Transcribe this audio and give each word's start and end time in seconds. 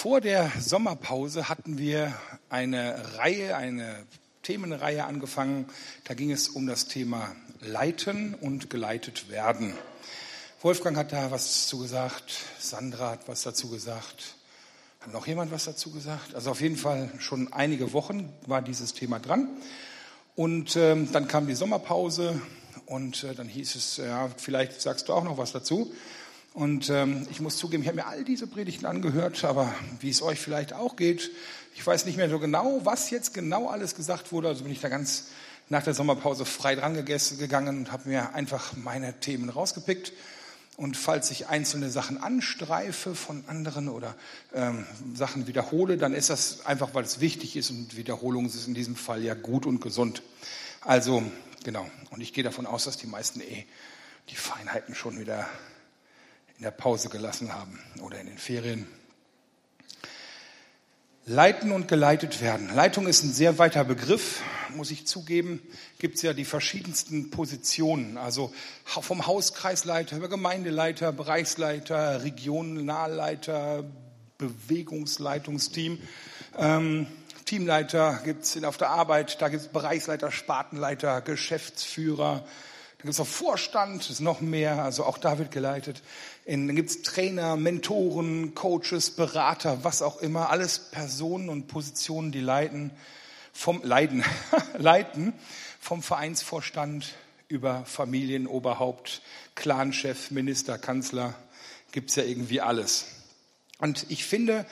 Vor 0.00 0.20
der 0.20 0.52
Sommerpause 0.60 1.48
hatten 1.48 1.76
wir 1.76 2.14
eine 2.50 3.16
Reihe, 3.16 3.56
eine 3.56 4.06
Themenreihe 4.44 5.04
angefangen. 5.04 5.66
Da 6.04 6.14
ging 6.14 6.30
es 6.30 6.48
um 6.48 6.68
das 6.68 6.86
Thema 6.86 7.34
Leiten 7.60 8.34
und 8.34 8.70
geleitet 8.70 9.28
werden. 9.28 9.74
Wolfgang 10.62 10.96
hat 10.96 11.10
da 11.10 11.32
was 11.32 11.62
dazu 11.62 11.80
gesagt, 11.80 12.32
Sandra 12.60 13.10
hat 13.10 13.26
was 13.26 13.42
dazu 13.42 13.70
gesagt. 13.70 14.36
Hat 15.00 15.12
noch 15.12 15.26
jemand 15.26 15.50
was 15.50 15.64
dazu 15.64 15.90
gesagt? 15.90 16.32
Also 16.36 16.52
auf 16.52 16.60
jeden 16.60 16.76
Fall 16.76 17.10
schon 17.18 17.52
einige 17.52 17.92
Wochen 17.92 18.32
war 18.46 18.62
dieses 18.62 18.94
Thema 18.94 19.18
dran. 19.18 19.48
Und 20.36 20.76
ähm, 20.76 21.10
dann 21.10 21.26
kam 21.26 21.48
die 21.48 21.56
Sommerpause 21.56 22.40
und 22.86 23.24
äh, 23.24 23.34
dann 23.34 23.48
hieß 23.48 23.74
es, 23.74 23.96
ja, 23.96 24.30
vielleicht 24.36 24.80
sagst 24.80 25.08
du 25.08 25.12
auch 25.12 25.24
noch 25.24 25.38
was 25.38 25.50
dazu. 25.50 25.92
Und 26.58 26.90
ähm, 26.90 27.24
ich 27.30 27.40
muss 27.40 27.56
zugeben, 27.56 27.84
ich 27.84 27.88
habe 27.88 27.98
mir 27.98 28.08
all 28.08 28.24
diese 28.24 28.48
Predigten 28.48 28.84
angehört, 28.84 29.44
aber 29.44 29.72
wie 30.00 30.10
es 30.10 30.22
euch 30.22 30.40
vielleicht 30.40 30.72
auch 30.72 30.96
geht, 30.96 31.30
ich 31.76 31.86
weiß 31.86 32.04
nicht 32.04 32.16
mehr 32.16 32.28
so 32.28 32.40
genau, 32.40 32.80
was 32.82 33.10
jetzt 33.10 33.32
genau 33.32 33.68
alles 33.68 33.94
gesagt 33.94 34.32
wurde. 34.32 34.48
Also 34.48 34.64
bin 34.64 34.72
ich 34.72 34.80
da 34.80 34.88
ganz 34.88 35.26
nach 35.68 35.84
der 35.84 35.94
Sommerpause 35.94 36.44
frei 36.44 36.74
dran 36.74 36.94
gegangen 36.94 37.78
und 37.78 37.92
habe 37.92 38.08
mir 38.08 38.34
einfach 38.34 38.72
meine 38.74 39.20
Themen 39.20 39.50
rausgepickt. 39.50 40.12
Und 40.76 40.96
falls 40.96 41.30
ich 41.30 41.46
einzelne 41.46 41.90
Sachen 41.90 42.20
anstreife 42.20 43.14
von 43.14 43.44
anderen 43.46 43.88
oder 43.88 44.16
ähm, 44.52 44.84
Sachen 45.14 45.46
wiederhole, 45.46 45.96
dann 45.96 46.12
ist 46.12 46.28
das 46.28 46.66
einfach, 46.66 46.92
weil 46.92 47.04
es 47.04 47.20
wichtig 47.20 47.54
ist 47.54 47.70
und 47.70 47.96
Wiederholung 47.96 48.46
ist 48.46 48.66
in 48.66 48.74
diesem 48.74 48.96
Fall 48.96 49.22
ja 49.22 49.34
gut 49.34 49.64
und 49.64 49.80
gesund. 49.80 50.22
Also 50.80 51.22
genau. 51.62 51.88
Und 52.10 52.20
ich 52.20 52.32
gehe 52.32 52.42
davon 52.42 52.66
aus, 52.66 52.82
dass 52.82 52.96
die 52.96 53.06
meisten 53.06 53.40
eh 53.42 53.64
die 54.28 54.34
Feinheiten 54.34 54.96
schon 54.96 55.20
wieder 55.20 55.46
in 56.58 56.64
der 56.64 56.70
Pause 56.72 57.08
gelassen 57.08 57.54
haben 57.54 57.78
oder 58.02 58.20
in 58.20 58.26
den 58.26 58.38
Ferien. 58.38 58.86
Leiten 61.24 61.72
und 61.72 61.88
geleitet 61.88 62.40
werden. 62.40 62.74
Leitung 62.74 63.06
ist 63.06 63.22
ein 63.22 63.32
sehr 63.32 63.58
weiter 63.58 63.84
Begriff, 63.84 64.40
muss 64.74 64.90
ich 64.90 65.06
zugeben. 65.06 65.62
Gibt 65.98 66.16
es 66.16 66.22
ja 66.22 66.32
die 66.32 66.46
verschiedensten 66.46 67.30
Positionen, 67.30 68.16
also 68.16 68.52
vom 68.84 69.26
Hauskreisleiter 69.26 70.16
über 70.16 70.28
Gemeindeleiter, 70.28 71.12
Bereichsleiter, 71.12 72.24
Regionalleiter, 72.24 73.84
Bewegungsleitungsteam. 74.38 76.00
Ähm, 76.56 77.06
Teamleiter 77.44 78.20
gibt 78.24 78.44
es 78.44 78.64
auf 78.64 78.78
der 78.78 78.90
Arbeit, 78.90 79.40
da 79.40 79.48
gibt 79.48 79.62
es 79.62 79.68
Bereichsleiter, 79.68 80.32
Spartenleiter, 80.32 81.20
Geschäftsführer, 81.20 82.44
da 82.98 83.02
gibt 83.02 83.14
es 83.14 83.20
auch 83.20 83.28
Vorstand, 83.28 84.10
ist 84.10 84.18
noch 84.18 84.40
mehr, 84.40 84.82
also 84.82 85.04
auch 85.04 85.18
da 85.18 85.38
wird 85.38 85.52
geleitet. 85.52 86.02
In, 86.44 86.66
dann 86.66 86.74
gibt 86.74 86.90
es 86.90 87.02
Trainer, 87.02 87.56
Mentoren, 87.56 88.56
Coaches, 88.56 89.12
Berater, 89.12 89.84
was 89.84 90.02
auch 90.02 90.20
immer. 90.20 90.50
Alles 90.50 90.80
Personen 90.80 91.48
und 91.48 91.68
Positionen, 91.68 92.32
die 92.32 92.40
leiten, 92.40 92.90
vom, 93.52 93.80
leiden, 93.84 94.24
leiten 94.78 95.32
vom 95.78 96.02
Vereinsvorstand 96.02 97.14
über 97.46 97.84
Familienoberhaupt, 97.84 99.22
Clanchef, 99.54 100.32
Minister, 100.32 100.76
Kanzler, 100.76 101.34
gibt 101.92 102.10
es 102.10 102.16
ja 102.16 102.24
irgendwie 102.24 102.60
alles. 102.60 103.06
Und 103.78 104.06
ich 104.08 104.24
finde, 104.24 104.66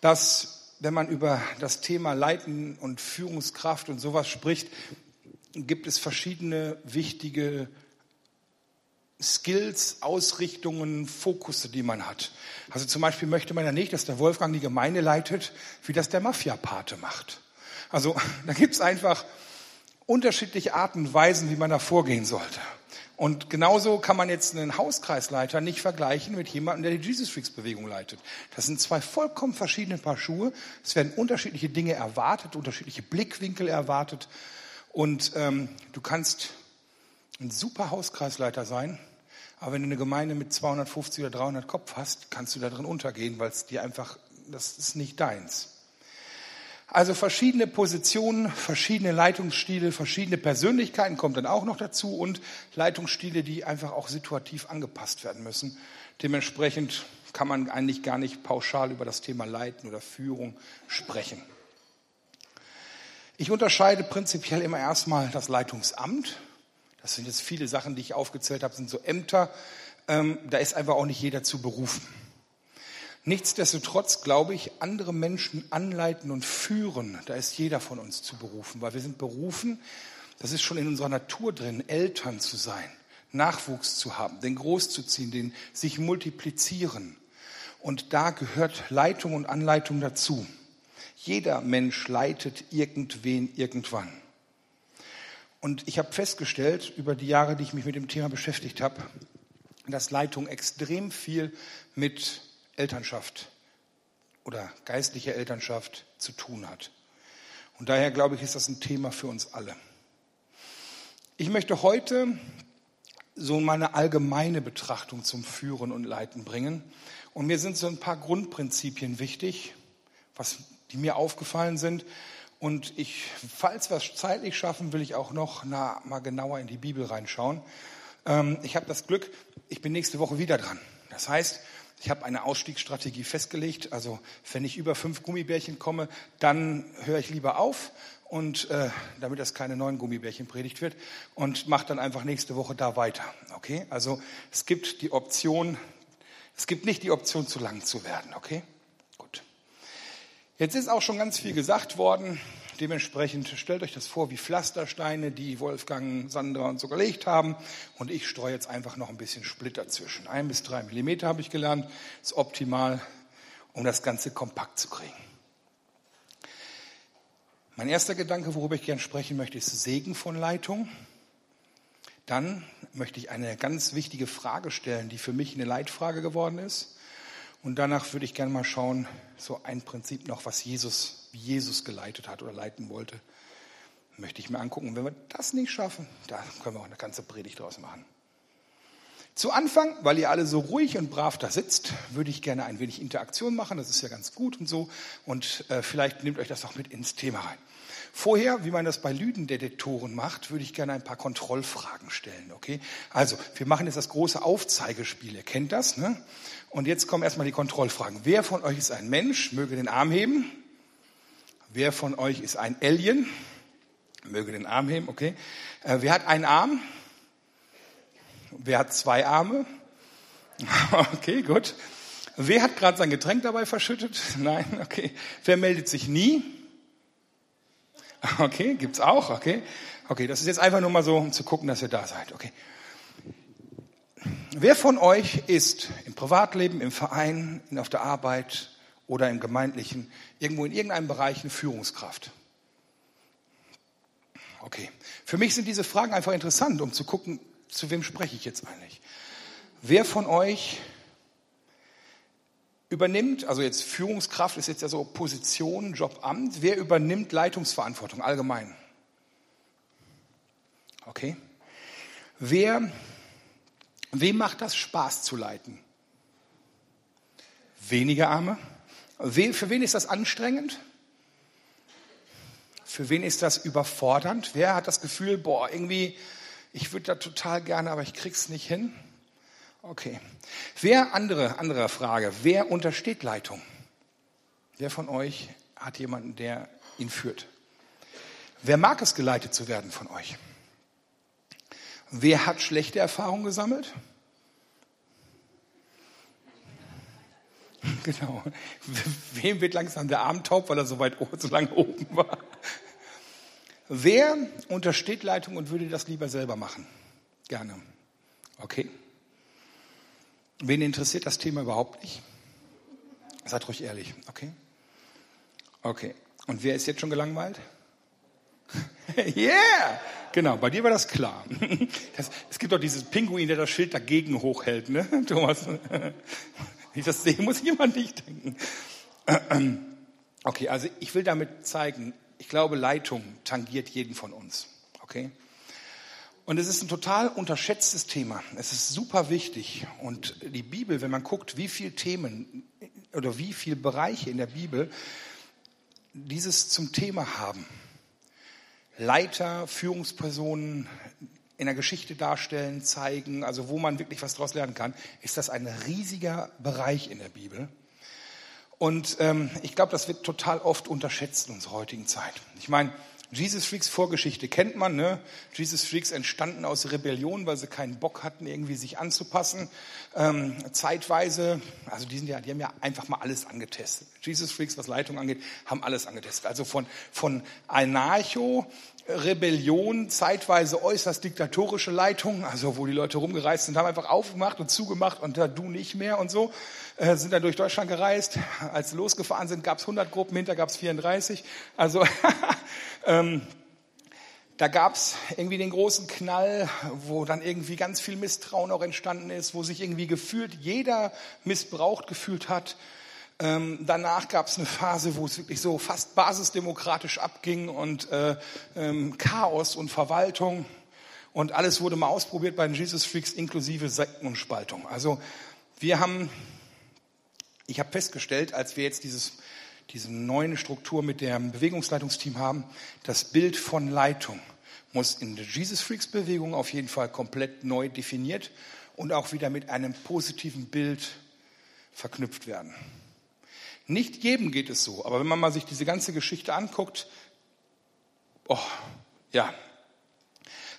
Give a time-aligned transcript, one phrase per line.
[0.00, 4.68] dass wenn man über das Thema Leiten und Führungskraft und sowas spricht,
[5.54, 7.68] gibt es verschiedene wichtige
[9.20, 12.30] Skills, Ausrichtungen, Fokusse, die man hat.
[12.70, 15.52] Also zum Beispiel möchte man ja nicht, dass der Wolfgang die Gemeinde leitet,
[15.84, 17.40] wie das der Mafia-Pate macht.
[17.90, 19.24] Also da gibt es einfach
[20.06, 22.60] unterschiedliche Arten und Weisen, wie man da vorgehen sollte.
[23.16, 27.50] Und genauso kann man jetzt einen Hauskreisleiter nicht vergleichen mit jemandem, der die Jesus Freaks
[27.50, 28.20] Bewegung leitet.
[28.54, 30.52] Das sind zwei vollkommen verschiedene Paar Schuhe.
[30.84, 34.28] Es werden unterschiedliche Dinge erwartet, unterschiedliche Blickwinkel erwartet.
[34.92, 36.50] Und ähm, du kannst
[37.40, 38.98] ein super Hauskreisleiter sein,
[39.60, 42.84] aber wenn du eine Gemeinde mit 250 oder 300 Kopf hast, kannst du da drin
[42.84, 44.18] untergehen, weil es dir einfach,
[44.48, 45.74] das ist nicht deins.
[46.90, 52.40] Also verschiedene Positionen, verschiedene Leitungsstile, verschiedene Persönlichkeiten kommt dann auch noch dazu und
[52.74, 55.76] Leitungsstile, die einfach auch situativ angepasst werden müssen.
[56.22, 60.56] Dementsprechend kann man eigentlich gar nicht pauschal über das Thema Leiten oder Führung
[60.86, 61.42] sprechen.
[63.40, 66.40] Ich unterscheide prinzipiell immer erstmal das Leitungsamt.
[67.02, 69.48] Das sind jetzt viele Sachen, die ich aufgezählt habe, sind so Ämter.
[70.08, 72.02] Ähm, da ist einfach auch nicht jeder zu berufen.
[73.22, 78.80] Nichtsdestotrotz glaube ich, andere Menschen anleiten und führen, da ist jeder von uns zu berufen,
[78.80, 79.78] weil wir sind berufen,
[80.40, 82.90] das ist schon in unserer Natur drin, Eltern zu sein,
[83.30, 87.16] Nachwuchs zu haben, den großzuziehen, den sich multiplizieren.
[87.78, 90.44] Und da gehört Leitung und Anleitung dazu.
[91.28, 94.10] Jeder Mensch leitet irgendwen irgendwann.
[95.60, 99.02] Und ich habe festgestellt, über die Jahre, die ich mich mit dem Thema beschäftigt habe,
[99.86, 101.54] dass Leitung extrem viel
[101.94, 102.40] mit
[102.76, 103.50] Elternschaft
[104.44, 106.92] oder geistlicher Elternschaft zu tun hat.
[107.78, 109.76] Und daher glaube ich, ist das ein Thema für uns alle.
[111.36, 112.38] Ich möchte heute
[113.34, 116.82] so meine allgemeine Betrachtung zum Führen und Leiten bringen.
[117.34, 119.74] Und mir sind so ein paar Grundprinzipien wichtig,
[120.34, 120.60] was
[120.90, 122.04] die mir aufgefallen sind.
[122.60, 123.24] Und ich,
[123.56, 127.04] falls wir es zeitlich schaffen, will ich auch noch na, mal genauer in die Bibel
[127.04, 127.60] reinschauen.
[128.26, 129.30] Ähm, ich habe das Glück,
[129.68, 130.78] ich bin nächste Woche wieder dran.
[131.10, 131.60] Das heißt,
[132.00, 133.92] ich habe eine Ausstiegsstrategie festgelegt.
[133.92, 134.18] Also
[134.52, 137.92] wenn ich über fünf Gummibärchen komme, dann höre ich lieber auf
[138.24, 140.94] und äh, damit das keine neuen Gummibärchen predigt wird
[141.34, 143.24] und mache dann einfach nächste Woche da weiter.
[143.56, 143.86] Okay?
[143.90, 144.20] Also
[144.52, 145.76] es gibt die Option,
[146.56, 148.34] es gibt nicht die Option, zu lang zu werden.
[148.34, 148.62] Okay?
[150.58, 152.40] Jetzt ist auch schon ganz viel gesagt worden.
[152.80, 157.54] Dementsprechend stellt euch das vor wie Pflastersteine, die Wolfgang, Sandra und so gelegt haben.
[157.96, 160.26] Und ich streue jetzt einfach noch ein bisschen Splitter zwischen.
[160.26, 161.88] Ein bis drei Millimeter habe ich gelernt.
[162.24, 163.00] Ist optimal,
[163.72, 165.12] um das Ganze kompakt zu kriegen.
[167.76, 170.88] Mein erster Gedanke, worüber ich gerne sprechen möchte, ist Segen von Leitung.
[172.26, 172.64] Dann
[172.94, 176.97] möchte ich eine ganz wichtige Frage stellen, die für mich eine Leitfrage geworden ist.
[177.62, 179.06] Und danach würde ich gerne mal schauen,
[179.36, 183.18] so ein Prinzip noch, was Jesus, wie Jesus geleitet hat oder leiten wollte,
[184.16, 184.88] möchte ich mir angucken.
[184.88, 188.04] Und wenn wir das nicht schaffen, da können wir auch eine ganze Predigt draus machen.
[189.34, 192.80] Zu Anfang, weil ihr alle so ruhig und brav da sitzt, würde ich gerne ein
[192.80, 193.78] wenig Interaktion machen.
[193.78, 194.90] Das ist ja ganz gut und so.
[195.26, 197.58] Und äh, vielleicht nehmt euch das auch mit ins Thema rein.
[198.12, 202.52] Vorher, wie man das bei Lüdendetektoren macht, würde ich gerne ein paar Kontrollfragen stellen.
[202.54, 202.80] Okay?
[203.10, 205.34] Also, wir machen jetzt das große Aufzeigespiel.
[205.34, 206.20] Ihr kennt das, ne?
[206.70, 208.20] Und jetzt kommen erstmal die Kontrollfragen.
[208.24, 209.52] Wer von euch ist ein Mensch?
[209.52, 210.50] Möge den Arm heben.
[211.70, 213.26] Wer von euch ist ein Alien?
[214.24, 215.34] Möge den Arm heben, okay.
[215.84, 216.80] Äh, wer hat einen Arm?
[218.50, 219.64] Wer hat zwei Arme?
[220.92, 221.74] Okay, gut.
[222.36, 224.20] Wer hat gerade sein Getränk dabei verschüttet?
[224.38, 225.12] Nein, okay.
[225.44, 226.42] Wer meldet sich nie?
[228.38, 229.62] Okay, gibt's auch, okay.
[230.08, 232.32] Okay, das ist jetzt einfach nur mal so, um zu gucken, dass ihr da seid,
[232.32, 232.52] okay.
[234.56, 238.70] Wer von euch ist im Privatleben, im Verein, auf der Arbeit
[239.06, 242.32] oder im Gemeindlichen, irgendwo in irgendeinem Bereich eine Führungskraft?
[244.62, 244.90] Okay.
[245.24, 247.38] Für mich sind diese Fragen einfach interessant, um zu gucken,
[247.68, 249.00] zu wem spreche ich jetzt eigentlich?
[249.82, 250.80] Wer von euch
[252.90, 258.74] übernimmt, also jetzt Führungskraft ist jetzt ja so Position, Job, Amt, wer übernimmt Leitungsverantwortung allgemein?
[261.06, 261.36] Okay.
[262.38, 262.90] Wer,
[264.12, 265.78] wem macht das Spaß zu leiten?
[267.88, 268.58] Wenige Arme.
[269.18, 270.78] Für wen ist das anstrengend?
[272.84, 274.50] Für wen ist das überfordernd?
[274.54, 276.16] Wer hat das Gefühl, boah, irgendwie
[276.72, 278.94] ich würde da total gerne, aber ich krieg's nicht hin.
[279.88, 280.20] Okay.
[280.82, 282.30] Wer andere, andere Frage.
[282.42, 283.62] Wer untersteht Leitung?
[284.76, 286.68] Wer von euch hat jemanden, der
[286.98, 287.46] ihn führt?
[288.62, 290.36] Wer mag es, geleitet zu werden von euch?
[292.10, 293.94] Wer hat schlechte Erfahrungen gesammelt?
[298.02, 298.42] Genau.
[299.32, 302.38] Wem wird langsam der Arm taub, weil er so weit so lange oben war?
[303.88, 304.36] Wer
[304.68, 306.86] untersteht Leitung und würde das lieber selber machen?
[307.48, 307.80] Gerne.
[308.58, 308.90] Okay.
[310.60, 312.22] Wen interessiert das Thema überhaupt nicht?
[313.44, 314.50] Seid ruhig ehrlich, okay?
[315.82, 316.14] Okay.
[316.46, 317.60] Und wer ist jetzt schon gelangweilt?
[319.36, 320.00] yeah!
[320.32, 321.44] Genau, bei dir war das klar.
[322.16, 325.66] Das, es gibt doch dieses Pinguin, der das Schild dagegen hochhält, ne, Thomas?
[325.66, 326.14] Wenn
[326.94, 328.56] ich das sehe, muss jemand nicht denken.
[330.44, 334.68] Okay, also ich will damit zeigen, ich glaube, Leitung tangiert jeden von uns.
[335.02, 335.30] Okay?
[336.48, 338.42] Und es ist ein total unterschätztes Thema.
[338.56, 339.86] Es ist super wichtig.
[340.00, 342.66] Und die Bibel, wenn man guckt, wie viele Themen
[343.12, 344.90] oder wie viele Bereiche in der Bibel
[346.14, 347.66] dieses zum Thema haben.
[348.96, 350.88] Leiter, Führungspersonen
[351.58, 355.50] in der Geschichte darstellen, zeigen, also wo man wirklich was daraus lernen kann, ist das
[355.50, 357.68] ein riesiger Bereich in der Bibel.
[358.78, 362.32] Und ähm, ich glaube, das wird total oft unterschätzt in unserer heutigen Zeit.
[362.58, 362.90] Ich meine,
[363.30, 364.96] Jesus Freaks Vorgeschichte kennt man.
[364.96, 365.20] Ne?
[365.52, 369.68] Jesus Freaks entstanden aus Rebellion, weil sie keinen Bock hatten, irgendwie sich anzupassen.
[370.16, 371.60] Ähm, zeitweise,
[371.90, 374.08] also die, sind ja, die haben ja einfach mal alles angetestet.
[374.22, 376.46] Jesus Freaks, was Leitung angeht, haben alles angetestet.
[376.46, 378.66] Also von, von Anarcho,
[379.08, 384.70] Rebellion, zeitweise äußerst diktatorische Leitung, also wo die Leute rumgereist sind, haben einfach aufgemacht und
[384.70, 386.52] zugemacht und da du nicht mehr und so.
[386.98, 388.38] Äh, sind dann durch Deutschland gereist.
[388.72, 391.42] Als sie losgefahren sind, gab es 100 Gruppen, hinter gab es 34.
[391.78, 392.04] Also
[393.06, 393.46] ähm,
[394.58, 396.68] da gab es irgendwie den großen Knall,
[397.06, 401.12] wo dann irgendwie ganz viel Misstrauen auch entstanden ist, wo sich irgendwie gefühlt jeder
[401.44, 402.76] missbraucht gefühlt hat.
[403.40, 408.36] Ähm, danach gab es eine Phase, wo es wirklich so fast basisdemokratisch abging und äh,
[408.74, 410.64] ähm, Chaos und Verwaltung
[411.32, 414.88] und alles wurde mal ausprobiert bei den Jesus Freaks inklusive Sekten und Spaltung.
[414.88, 415.20] Also
[415.78, 416.28] wir haben
[417.70, 419.34] ich habe festgestellt, als wir jetzt dieses,
[419.90, 422.64] diese neue Struktur mit dem Bewegungsleitungsteam haben,
[423.02, 424.40] das Bild von Leitung
[424.94, 428.50] muss in der Jesus Freaks Bewegung auf jeden Fall komplett neu definiert
[428.96, 431.10] und auch wieder mit einem positiven Bild
[431.92, 432.74] verknüpft werden.
[433.88, 437.08] Nicht jedem geht es so, aber wenn man mal sich diese ganze Geschichte anguckt,
[438.46, 438.58] oh,
[439.32, 439.52] ja.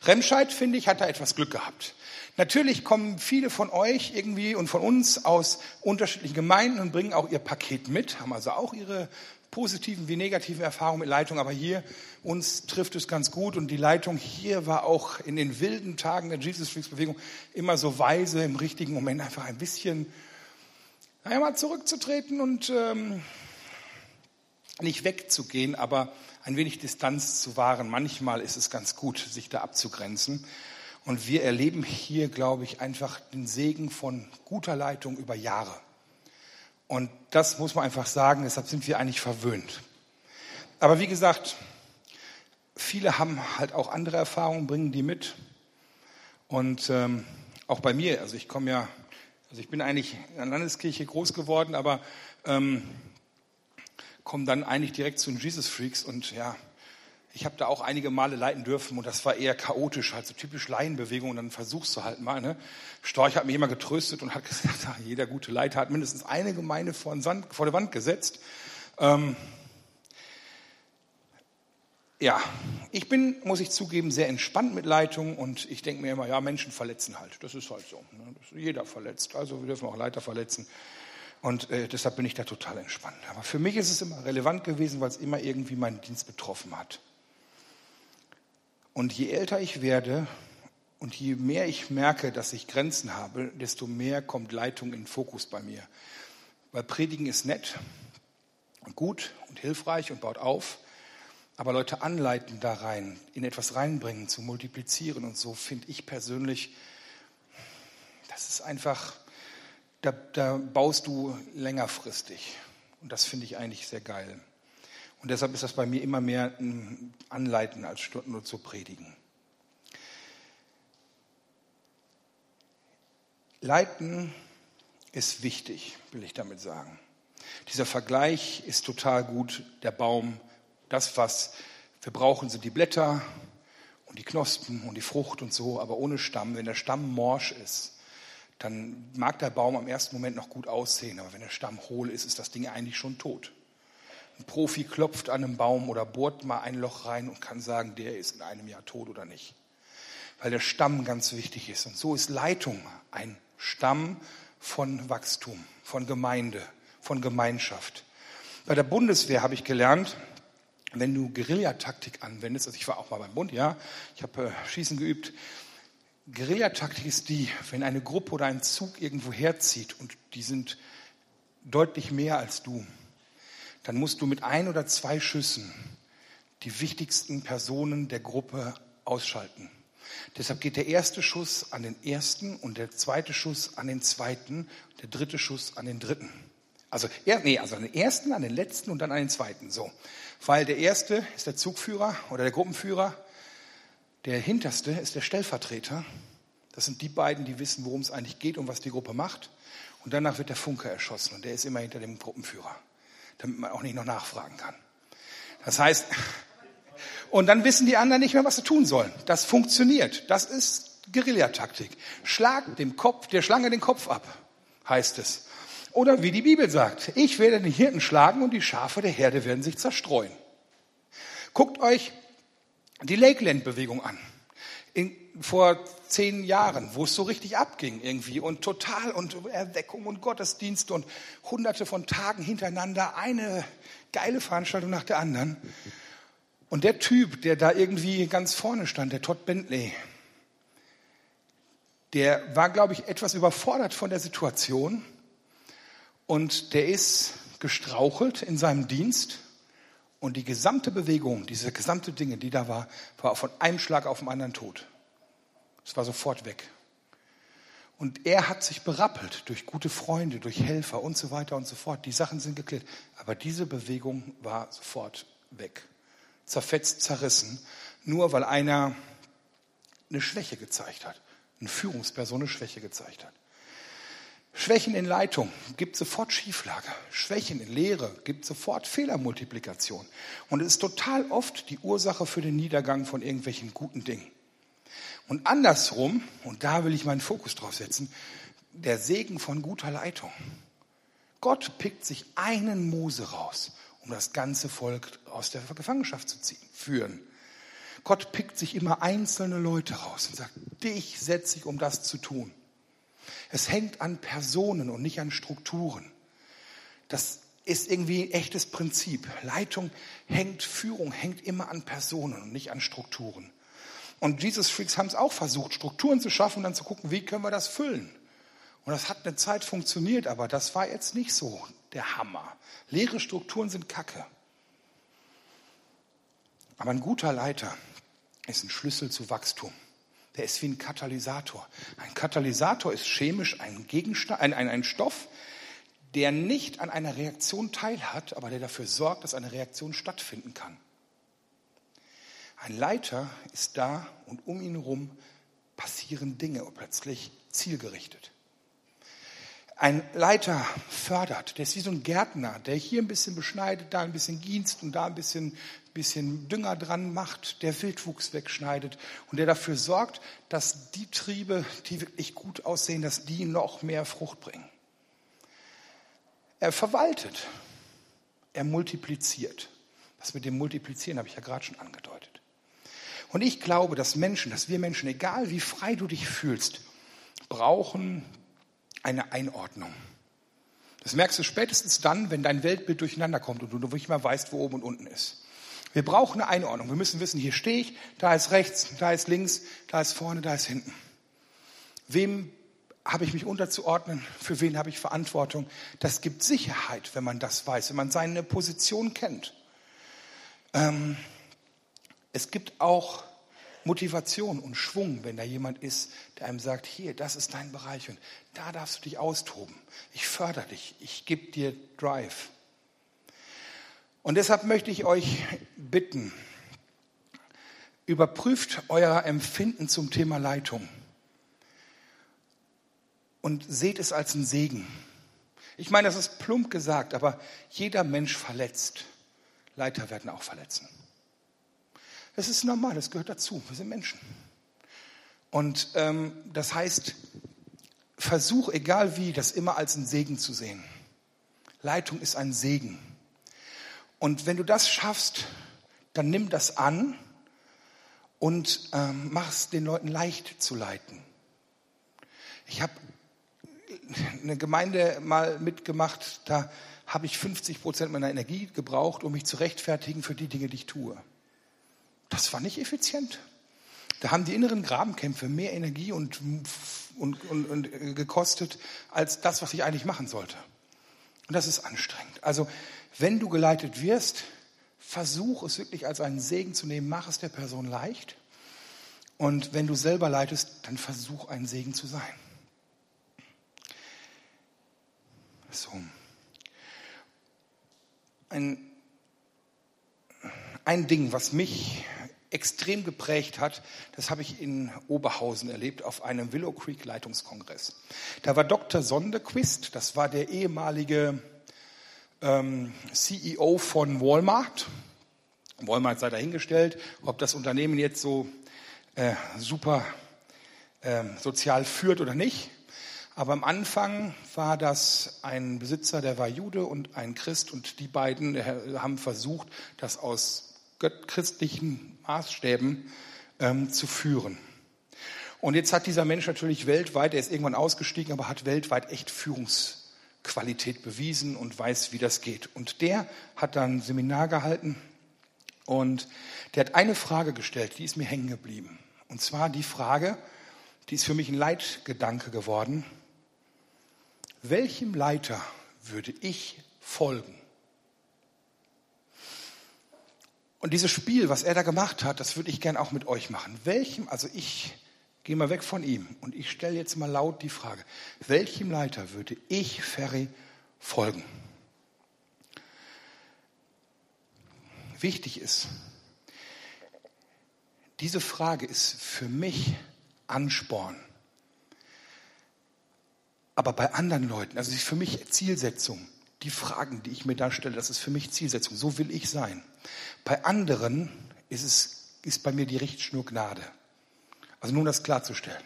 [0.03, 1.95] Remscheid, finde ich, hat da etwas Glück gehabt.
[2.37, 7.29] Natürlich kommen viele von euch irgendwie und von uns aus unterschiedlichen Gemeinden und bringen auch
[7.29, 9.09] ihr Paket mit, haben also auch ihre
[9.51, 11.39] positiven wie negativen Erfahrungen mit Leitung.
[11.39, 11.83] Aber hier
[12.23, 16.29] uns trifft es ganz gut und die Leitung hier war auch in den wilden Tagen
[16.29, 17.17] der Jesus Freaks Bewegung
[17.55, 20.05] immer so weise, im richtigen Moment einfach ein bisschen
[21.23, 23.21] naja, mal zurückzutreten und ähm,
[24.79, 26.11] nicht wegzugehen, aber
[26.43, 27.89] ein wenig Distanz zu wahren.
[27.89, 30.45] Manchmal ist es ganz gut, sich da abzugrenzen.
[31.05, 35.73] Und wir erleben hier, glaube ich, einfach den Segen von guter Leitung über Jahre.
[36.88, 39.81] Und das muss man einfach sagen, deshalb sind wir eigentlich verwöhnt.
[40.79, 41.55] Aber wie gesagt,
[42.75, 45.35] viele haben halt auch andere Erfahrungen, bringen die mit.
[46.47, 47.25] Und ähm,
[47.67, 48.21] auch bei mir.
[48.21, 48.88] Also ich komme ja,
[49.50, 52.01] also ich bin eigentlich in der Landeskirche groß geworden, aber
[52.46, 52.84] ähm,
[54.24, 56.56] komme dann eigentlich direkt zu den Jesus Freaks und ja,
[57.34, 60.36] ich habe da auch einige Male leiten dürfen und das war eher chaotisch, halt so
[60.36, 62.41] typisch Laienbewegung und dann versuchst du halt mal.
[62.41, 62.58] Ne?
[63.01, 66.94] Storch hat mich immer getröstet und hat gesagt, jeder gute Leiter hat mindestens eine Gemeinde
[66.94, 68.39] vor, den Sand, vor die Wand gesetzt.
[69.00, 69.36] Ähm,
[72.19, 72.41] ja,
[72.91, 76.41] ich bin, muss ich zugeben, sehr entspannt mit Leitung und ich denke mir immer, ja,
[76.41, 77.41] Menschen verletzen halt.
[77.41, 77.97] Das ist halt so.
[78.11, 78.35] Ne?
[78.59, 79.35] jeder verletzt.
[79.35, 80.67] Also wir dürfen auch Leiter verletzen.
[81.41, 83.17] Und äh, deshalb bin ich da total entspannt.
[83.29, 86.77] Aber für mich ist es immer relevant gewesen, weil es immer irgendwie meinen Dienst betroffen
[86.77, 86.99] hat.
[88.93, 90.27] Und je älter ich werde
[90.99, 95.45] und je mehr ich merke, dass ich Grenzen habe, desto mehr kommt Leitung in Fokus
[95.45, 95.81] bei mir.
[96.73, 97.79] Weil Predigen ist nett
[98.81, 100.79] und gut und hilfreich und baut auf.
[101.59, 106.73] Aber Leute anleiten da rein, in etwas reinbringen, zu multiplizieren und so, finde ich persönlich,
[108.29, 109.17] das ist einfach,
[109.99, 112.55] da, da baust du längerfristig.
[113.01, 114.39] Und das finde ich eigentlich sehr geil.
[115.21, 119.13] Und deshalb ist das bei mir immer mehr ein Anleiten als Stunden nur zu predigen.
[123.59, 124.33] Leiten
[125.11, 126.97] ist wichtig, will ich damit sagen.
[127.67, 129.63] Dieser Vergleich ist total gut.
[129.83, 130.39] Der Baum
[130.89, 131.53] das, was
[132.01, 133.22] wir brauchen, sind die Blätter
[134.05, 136.55] und die Knospen und die Frucht und so, aber ohne Stamm.
[136.55, 137.93] Wenn der Stamm morsch ist,
[138.58, 142.10] dann mag der Baum am ersten Moment noch gut aussehen, aber wenn der Stamm hohl
[142.10, 143.51] ist, ist das Ding eigentlich schon tot.
[144.38, 147.96] Ein Profi klopft an einem Baum oder bohrt mal ein Loch rein und kann sagen,
[147.96, 149.53] der ist in einem Jahr tot oder nicht.
[150.41, 151.86] Weil der Stamm ganz wichtig ist.
[151.86, 152.81] Und so ist Leitung
[153.12, 154.17] ein Stamm
[154.60, 156.62] von Wachstum, von Gemeinde,
[157.01, 158.05] von Gemeinschaft.
[158.65, 160.15] Bei der Bundeswehr habe ich gelernt,
[160.93, 163.77] wenn du Guerillataktik anwendest, also ich war auch mal beim Bund, ja,
[164.15, 165.34] ich habe äh, Schießen geübt.
[166.34, 170.77] Guerillataktik ist die, wenn eine Gruppe oder ein Zug irgendwo herzieht und die sind
[171.63, 172.86] deutlich mehr als du,
[173.84, 175.74] dann musst du mit ein oder zwei Schüssen
[176.63, 179.69] die wichtigsten Personen der Gruppe ausschalten.
[180.38, 184.67] Deshalb geht der erste Schuss an den ersten und der zweite Schuss an den zweiten,
[185.01, 186.29] der dritte Schuss an den dritten.
[186.89, 187.08] Also,
[187.43, 189.69] nee, also an den ersten, an den letzten und dann an den zweiten.
[189.69, 189.91] So.
[190.46, 193.15] Weil der erste ist der Zugführer oder der Gruppenführer,
[194.25, 196.05] der hinterste ist der Stellvertreter.
[196.74, 199.50] Das sind die beiden, die wissen, worum es eigentlich geht und was die Gruppe macht.
[200.03, 202.75] Und danach wird der Funke erschossen und der ist immer hinter dem Gruppenführer,
[203.39, 204.75] damit man auch nicht noch nachfragen kann.
[205.65, 206.05] Das heißt,
[207.31, 209.12] und dann wissen die anderen nicht mehr, was sie tun sollen.
[209.25, 210.29] Das funktioniert.
[210.29, 211.91] Das ist Guerillataktik.
[212.24, 214.25] Schlag dem Kopf, der Schlange den Kopf ab,
[214.88, 215.46] heißt es.
[215.91, 219.46] Oder wie die Bibel sagt, ich werde den Hirten schlagen und die Schafe der Herde
[219.46, 220.31] werden sich zerstreuen.
[221.53, 222.12] Guckt euch
[223.01, 224.17] die Lakeland-Bewegung an.
[224.93, 230.22] In, vor zehn Jahren, wo es so richtig abging irgendwie und total und Erweckung und
[230.22, 231.05] Gottesdienst und
[231.43, 233.63] hunderte von Tagen hintereinander, eine
[234.12, 235.58] geile Veranstaltung nach der anderen.
[236.69, 239.93] Und der Typ, der da irgendwie ganz vorne stand, der Todd Bentley,
[242.13, 245.05] der war, glaube ich, etwas überfordert von der Situation
[246.29, 249.39] und der ist gestrauchelt in seinem Dienst
[250.19, 252.88] und die gesamte Bewegung, diese gesamte Dinge, die da war,
[253.19, 254.86] war von einem Schlag auf den anderen tot.
[255.83, 256.69] Es war sofort weg.
[257.98, 261.75] Und er hat sich berappelt durch gute Freunde, durch Helfer und so weiter und so
[261.75, 262.05] fort.
[262.05, 262.86] Die Sachen sind geklärt.
[263.17, 265.81] Aber diese Bewegung war sofort weg.
[266.45, 267.57] Zerfetzt, zerrissen.
[268.05, 268.95] Nur weil einer
[270.12, 271.19] eine Schwäche gezeigt hat.
[271.59, 273.33] Eine Führungsperson eine Schwäche gezeigt hat.
[274.59, 276.89] Schwächen in Leitung gibt sofort Schieflage.
[277.11, 280.05] Schwächen in Lehre gibt sofort Fehlermultiplikation.
[280.49, 284.27] Und es ist total oft die Ursache für den Niedergang von irgendwelchen guten Dingen.
[285.29, 288.11] Und andersrum, und da will ich meinen Fokus drauf setzen,
[288.73, 290.31] der Segen von guter Leitung.
[291.39, 296.59] Gott pickt sich einen Mose raus, um das ganze Volk aus der Gefangenschaft zu ziehen,
[296.73, 297.21] führen.
[298.03, 300.51] Gott pickt sich immer einzelne Leute raus und sagt,
[300.83, 302.51] dich setze ich, um das zu tun.
[303.50, 306.12] Es hängt an Personen und nicht an Strukturen.
[307.07, 309.27] Das ist irgendwie ein echtes Prinzip.
[309.43, 309.91] Leitung
[310.27, 313.51] hängt, Führung hängt immer an Personen und nicht an Strukturen.
[314.19, 317.24] Und Jesus Freaks haben es auch versucht, Strukturen zu schaffen und dann zu gucken, wie
[317.24, 318.09] können wir das füllen.
[318.86, 322.55] Und das hat eine Zeit funktioniert, aber das war jetzt nicht so der Hammer.
[322.89, 324.25] Leere Strukturen sind Kacke.
[326.77, 327.75] Aber ein guter Leiter
[328.48, 329.74] ist ein Schlüssel zu Wachstum
[330.39, 331.67] der ist wie ein Katalysator.
[331.98, 335.27] Ein Katalysator ist chemisch ein Gegenstand, ein, ein, ein Stoff,
[336.15, 340.77] der nicht an einer Reaktion teilhat, aber der dafür sorgt, dass eine Reaktion stattfinden kann.
[342.55, 345.12] Ein Leiter ist da und um ihn herum
[345.75, 348.31] passieren Dinge plötzlich zielgerichtet.
[349.81, 354.01] Ein Leiter fördert, der ist wie so ein Gärtner, der hier ein bisschen beschneidet, da
[354.01, 355.57] ein bisschen gießt und da ein bisschen,
[355.93, 358.98] bisschen Dünger dran macht, der Wildwuchs wegschneidet
[359.31, 360.19] und der dafür sorgt,
[360.50, 364.67] dass die Triebe, die wirklich gut aussehen, dass die noch mehr Frucht bringen.
[366.59, 367.48] Er verwaltet,
[368.51, 369.69] er multipliziert.
[370.19, 372.41] Das mit dem Multiplizieren habe ich ja gerade schon angedeutet.
[373.29, 376.81] Und ich glaube, dass Menschen, dass wir Menschen, egal wie frei du dich fühlst,
[377.48, 378.25] brauchen
[379.03, 379.94] eine Einordnung.
[381.03, 384.51] Das merkst du spätestens dann, wenn dein Weltbild durcheinander kommt und du nicht mehr weißt,
[384.51, 385.44] wo oben und unten ist.
[385.94, 386.89] Wir brauchen eine Einordnung.
[386.89, 390.41] Wir müssen wissen, hier stehe ich, da ist rechts, da ist links, da ist vorne,
[390.41, 390.94] da ist hinten.
[392.08, 392.51] Wem
[393.06, 394.24] habe ich mich unterzuordnen?
[394.39, 395.68] Für wen habe ich Verantwortung?
[396.00, 399.56] Das gibt Sicherheit, wenn man das weiß, wenn man seine Position kennt.
[400.74, 401.18] Ähm,
[402.34, 403.24] es gibt auch
[403.86, 408.09] Motivation und Schwung, wenn da jemand ist, der einem sagt, hier, das ist dein Bereich
[408.09, 408.17] und
[408.53, 409.75] da darfst du dich austoben.
[410.13, 412.50] Ich fördere dich, ich gebe dir Drive.
[414.21, 415.43] Und deshalb möchte ich euch
[415.77, 416.33] bitten,
[418.05, 420.88] überprüft euer Empfinden zum Thema Leitung
[423.41, 424.88] und seht es als einen Segen.
[425.77, 429.05] Ich meine, das ist plump gesagt, aber jeder Mensch verletzt.
[429.75, 430.89] Leiter werden auch verletzen.
[432.36, 433.62] Das ist normal, das gehört dazu.
[433.67, 434.19] Wir sind Menschen.
[435.51, 437.15] Und ähm, das heißt,
[438.17, 440.83] versuch, egal wie, das immer als einen Segen zu sehen.
[441.81, 443.00] Leitung ist ein Segen.
[444.19, 445.45] Und wenn du das schaffst,
[446.13, 447.17] dann nimm das an
[448.38, 451.21] und ähm, mach es den Leuten leicht zu leiten.
[452.67, 452.93] Ich habe
[454.43, 456.71] eine Gemeinde mal mitgemacht, da
[457.07, 460.75] habe ich 50 Prozent meiner Energie gebraucht, um mich zu rechtfertigen für die Dinge, die
[460.75, 461.17] ich tue.
[462.29, 463.39] Das war nicht effizient.
[464.19, 466.41] Da haben die inneren Grabenkämpfe mehr Energie und,
[467.17, 468.79] und, und, und äh, gekostet
[469.12, 470.55] als das, was ich eigentlich machen sollte.
[471.48, 472.43] Und das ist anstrengend.
[472.43, 472.67] Also,
[473.17, 474.43] wenn du geleitet wirst,
[475.00, 477.09] versuch es wirklich als einen Segen zu nehmen.
[477.09, 478.35] Mach es der Person leicht.
[479.37, 482.22] Und wenn du selber leitest, dann versuch ein Segen zu sein.
[485.72, 485.92] So.
[488.50, 488.77] Ein,
[490.83, 492.03] ein Ding, was mich
[492.51, 493.81] extrem geprägt hat,
[494.16, 497.96] das habe ich in Oberhausen erlebt auf einem Willow Creek Leitungskongress.
[498.42, 499.03] Da war Dr.
[499.03, 501.40] Sondequist, das war der ehemalige
[502.42, 504.88] ähm, CEO von Walmart.
[505.79, 508.48] Walmart sei dahingestellt, ob das Unternehmen jetzt so
[509.16, 510.03] äh, super
[511.01, 512.70] äh, sozial führt oder nicht.
[513.35, 518.07] Aber am Anfang war das ein Besitzer, der war Jude und ein Christ und die
[518.07, 518.64] beiden äh,
[518.98, 520.69] haben versucht, das aus
[521.00, 523.12] christlichen Maßstäben
[523.59, 524.57] ähm, zu führen.
[525.62, 529.29] Und jetzt hat dieser Mensch natürlich weltweit, er ist irgendwann ausgestiegen, aber hat weltweit echt
[529.29, 532.70] Führungsqualität bewiesen und weiß, wie das geht.
[532.75, 534.96] Und der hat dann ein Seminar gehalten
[535.85, 536.27] und
[536.75, 539.00] der hat eine Frage gestellt, die ist mir hängen geblieben.
[539.27, 540.38] Und zwar die Frage,
[541.09, 543.05] die ist für mich ein Leitgedanke geworden.
[544.62, 545.62] Welchem Leiter
[546.03, 547.55] würde ich folgen?
[550.79, 553.50] Und dieses Spiel, was er da gemacht hat, das würde ich gern auch mit euch
[553.50, 553.77] machen.
[553.83, 554.96] Welchem, also ich
[555.44, 558.03] gehe mal weg von ihm und ich stelle jetzt mal laut die Frage,
[558.48, 560.48] welchem Leiter würde ich, Ferry,
[561.00, 561.44] folgen?
[565.20, 565.87] Wichtig ist,
[568.22, 569.94] diese Frage ist für mich
[570.48, 571.15] Ansporn.
[573.75, 576.27] Aber bei anderen Leuten, also für mich Zielsetzung,
[576.63, 578.98] die Fragen, die ich mir da stelle, das ist für mich Zielsetzung.
[578.98, 579.81] So will ich sein.
[580.43, 581.29] Bei anderen
[581.69, 583.81] ist es, ist bei mir die Richtschnur Gnade.
[584.81, 585.81] Also nur um das klarzustellen.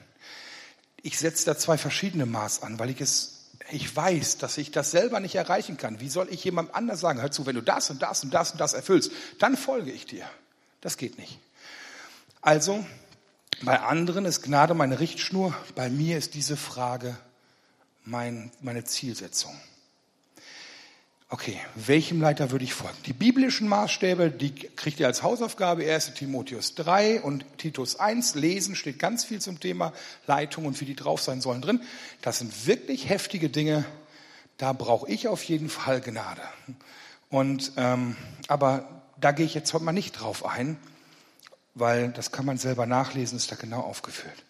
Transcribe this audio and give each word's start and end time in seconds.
Ich 1.01 1.19
setze 1.19 1.45
da 1.45 1.57
zwei 1.57 1.77
verschiedene 1.77 2.25
Maß 2.25 2.63
an, 2.63 2.79
weil 2.79 2.89
ich 2.89 3.01
es, 3.01 3.49
ich 3.71 3.95
weiß, 3.95 4.37
dass 4.37 4.57
ich 4.57 4.71
das 4.71 4.91
selber 4.91 5.19
nicht 5.19 5.35
erreichen 5.35 5.77
kann. 5.77 5.99
Wie 5.99 6.09
soll 6.09 6.27
ich 6.31 6.43
jemandem 6.43 6.75
anders 6.75 7.01
sagen, 7.01 7.21
hör 7.21 7.31
zu, 7.31 7.45
wenn 7.45 7.55
du 7.55 7.61
das 7.61 7.89
und 7.89 8.01
das 8.01 8.23
und 8.23 8.33
das 8.33 8.51
und 8.51 8.61
das 8.61 8.73
erfüllst, 8.73 9.11
dann 9.39 9.57
folge 9.57 9.91
ich 9.91 10.05
dir. 10.05 10.25
Das 10.81 10.97
geht 10.97 11.17
nicht. 11.17 11.39
Also, 12.41 12.85
bei 13.61 13.79
anderen 13.79 14.25
ist 14.25 14.41
Gnade 14.41 14.73
meine 14.73 14.99
Richtschnur, 14.99 15.55
bei 15.75 15.89
mir 15.89 16.17
ist 16.17 16.33
diese 16.33 16.57
Frage 16.57 17.17
mein, 18.05 18.51
meine 18.61 18.83
Zielsetzung. 18.83 19.55
Okay, 21.33 21.59
welchem 21.73 22.21
Leiter 22.21 22.51
würde 22.51 22.63
ich 22.63 22.75
folgen? 22.75 22.95
Die 23.07 23.11
biblischen 23.11 23.67
Maßstäbe, 23.67 24.29
die 24.29 24.53
kriegt 24.53 24.99
ihr 24.99 25.07
als 25.07 25.23
Hausaufgabe, 25.23 25.81
1 25.81 26.13
Timotheus 26.13 26.75
3 26.75 27.21
und 27.21 27.43
Titus 27.57 27.95
1. 27.95 28.35
Lesen 28.35 28.75
steht 28.75 28.99
ganz 28.99 29.23
viel 29.23 29.41
zum 29.41 29.59
Thema 29.59 29.93
Leitung 30.27 30.67
und 30.67 30.79
wie 30.79 30.85
die 30.85 30.95
drauf 30.95 31.23
sein 31.23 31.41
sollen 31.41 31.63
drin. 31.63 31.81
Das 32.21 32.37
sind 32.37 32.67
wirklich 32.67 33.09
heftige 33.09 33.49
Dinge. 33.49 33.83
Da 34.59 34.73
brauche 34.73 35.09
ich 35.09 35.27
auf 35.27 35.43
jeden 35.45 35.71
Fall 35.71 36.01
Gnade. 36.01 36.43
Und, 37.31 37.71
ähm, 37.77 38.15
aber 38.47 39.01
da 39.19 39.31
gehe 39.31 39.47
ich 39.47 39.55
jetzt 39.55 39.73
heute 39.73 39.85
mal 39.85 39.91
nicht 39.91 40.11
drauf 40.11 40.45
ein, 40.45 40.77
weil 41.73 42.11
das 42.11 42.31
kann 42.31 42.45
man 42.45 42.59
selber 42.59 42.85
nachlesen, 42.85 43.37
ist 43.37 43.51
da 43.51 43.55
genau 43.55 43.79
aufgeführt. 43.79 44.43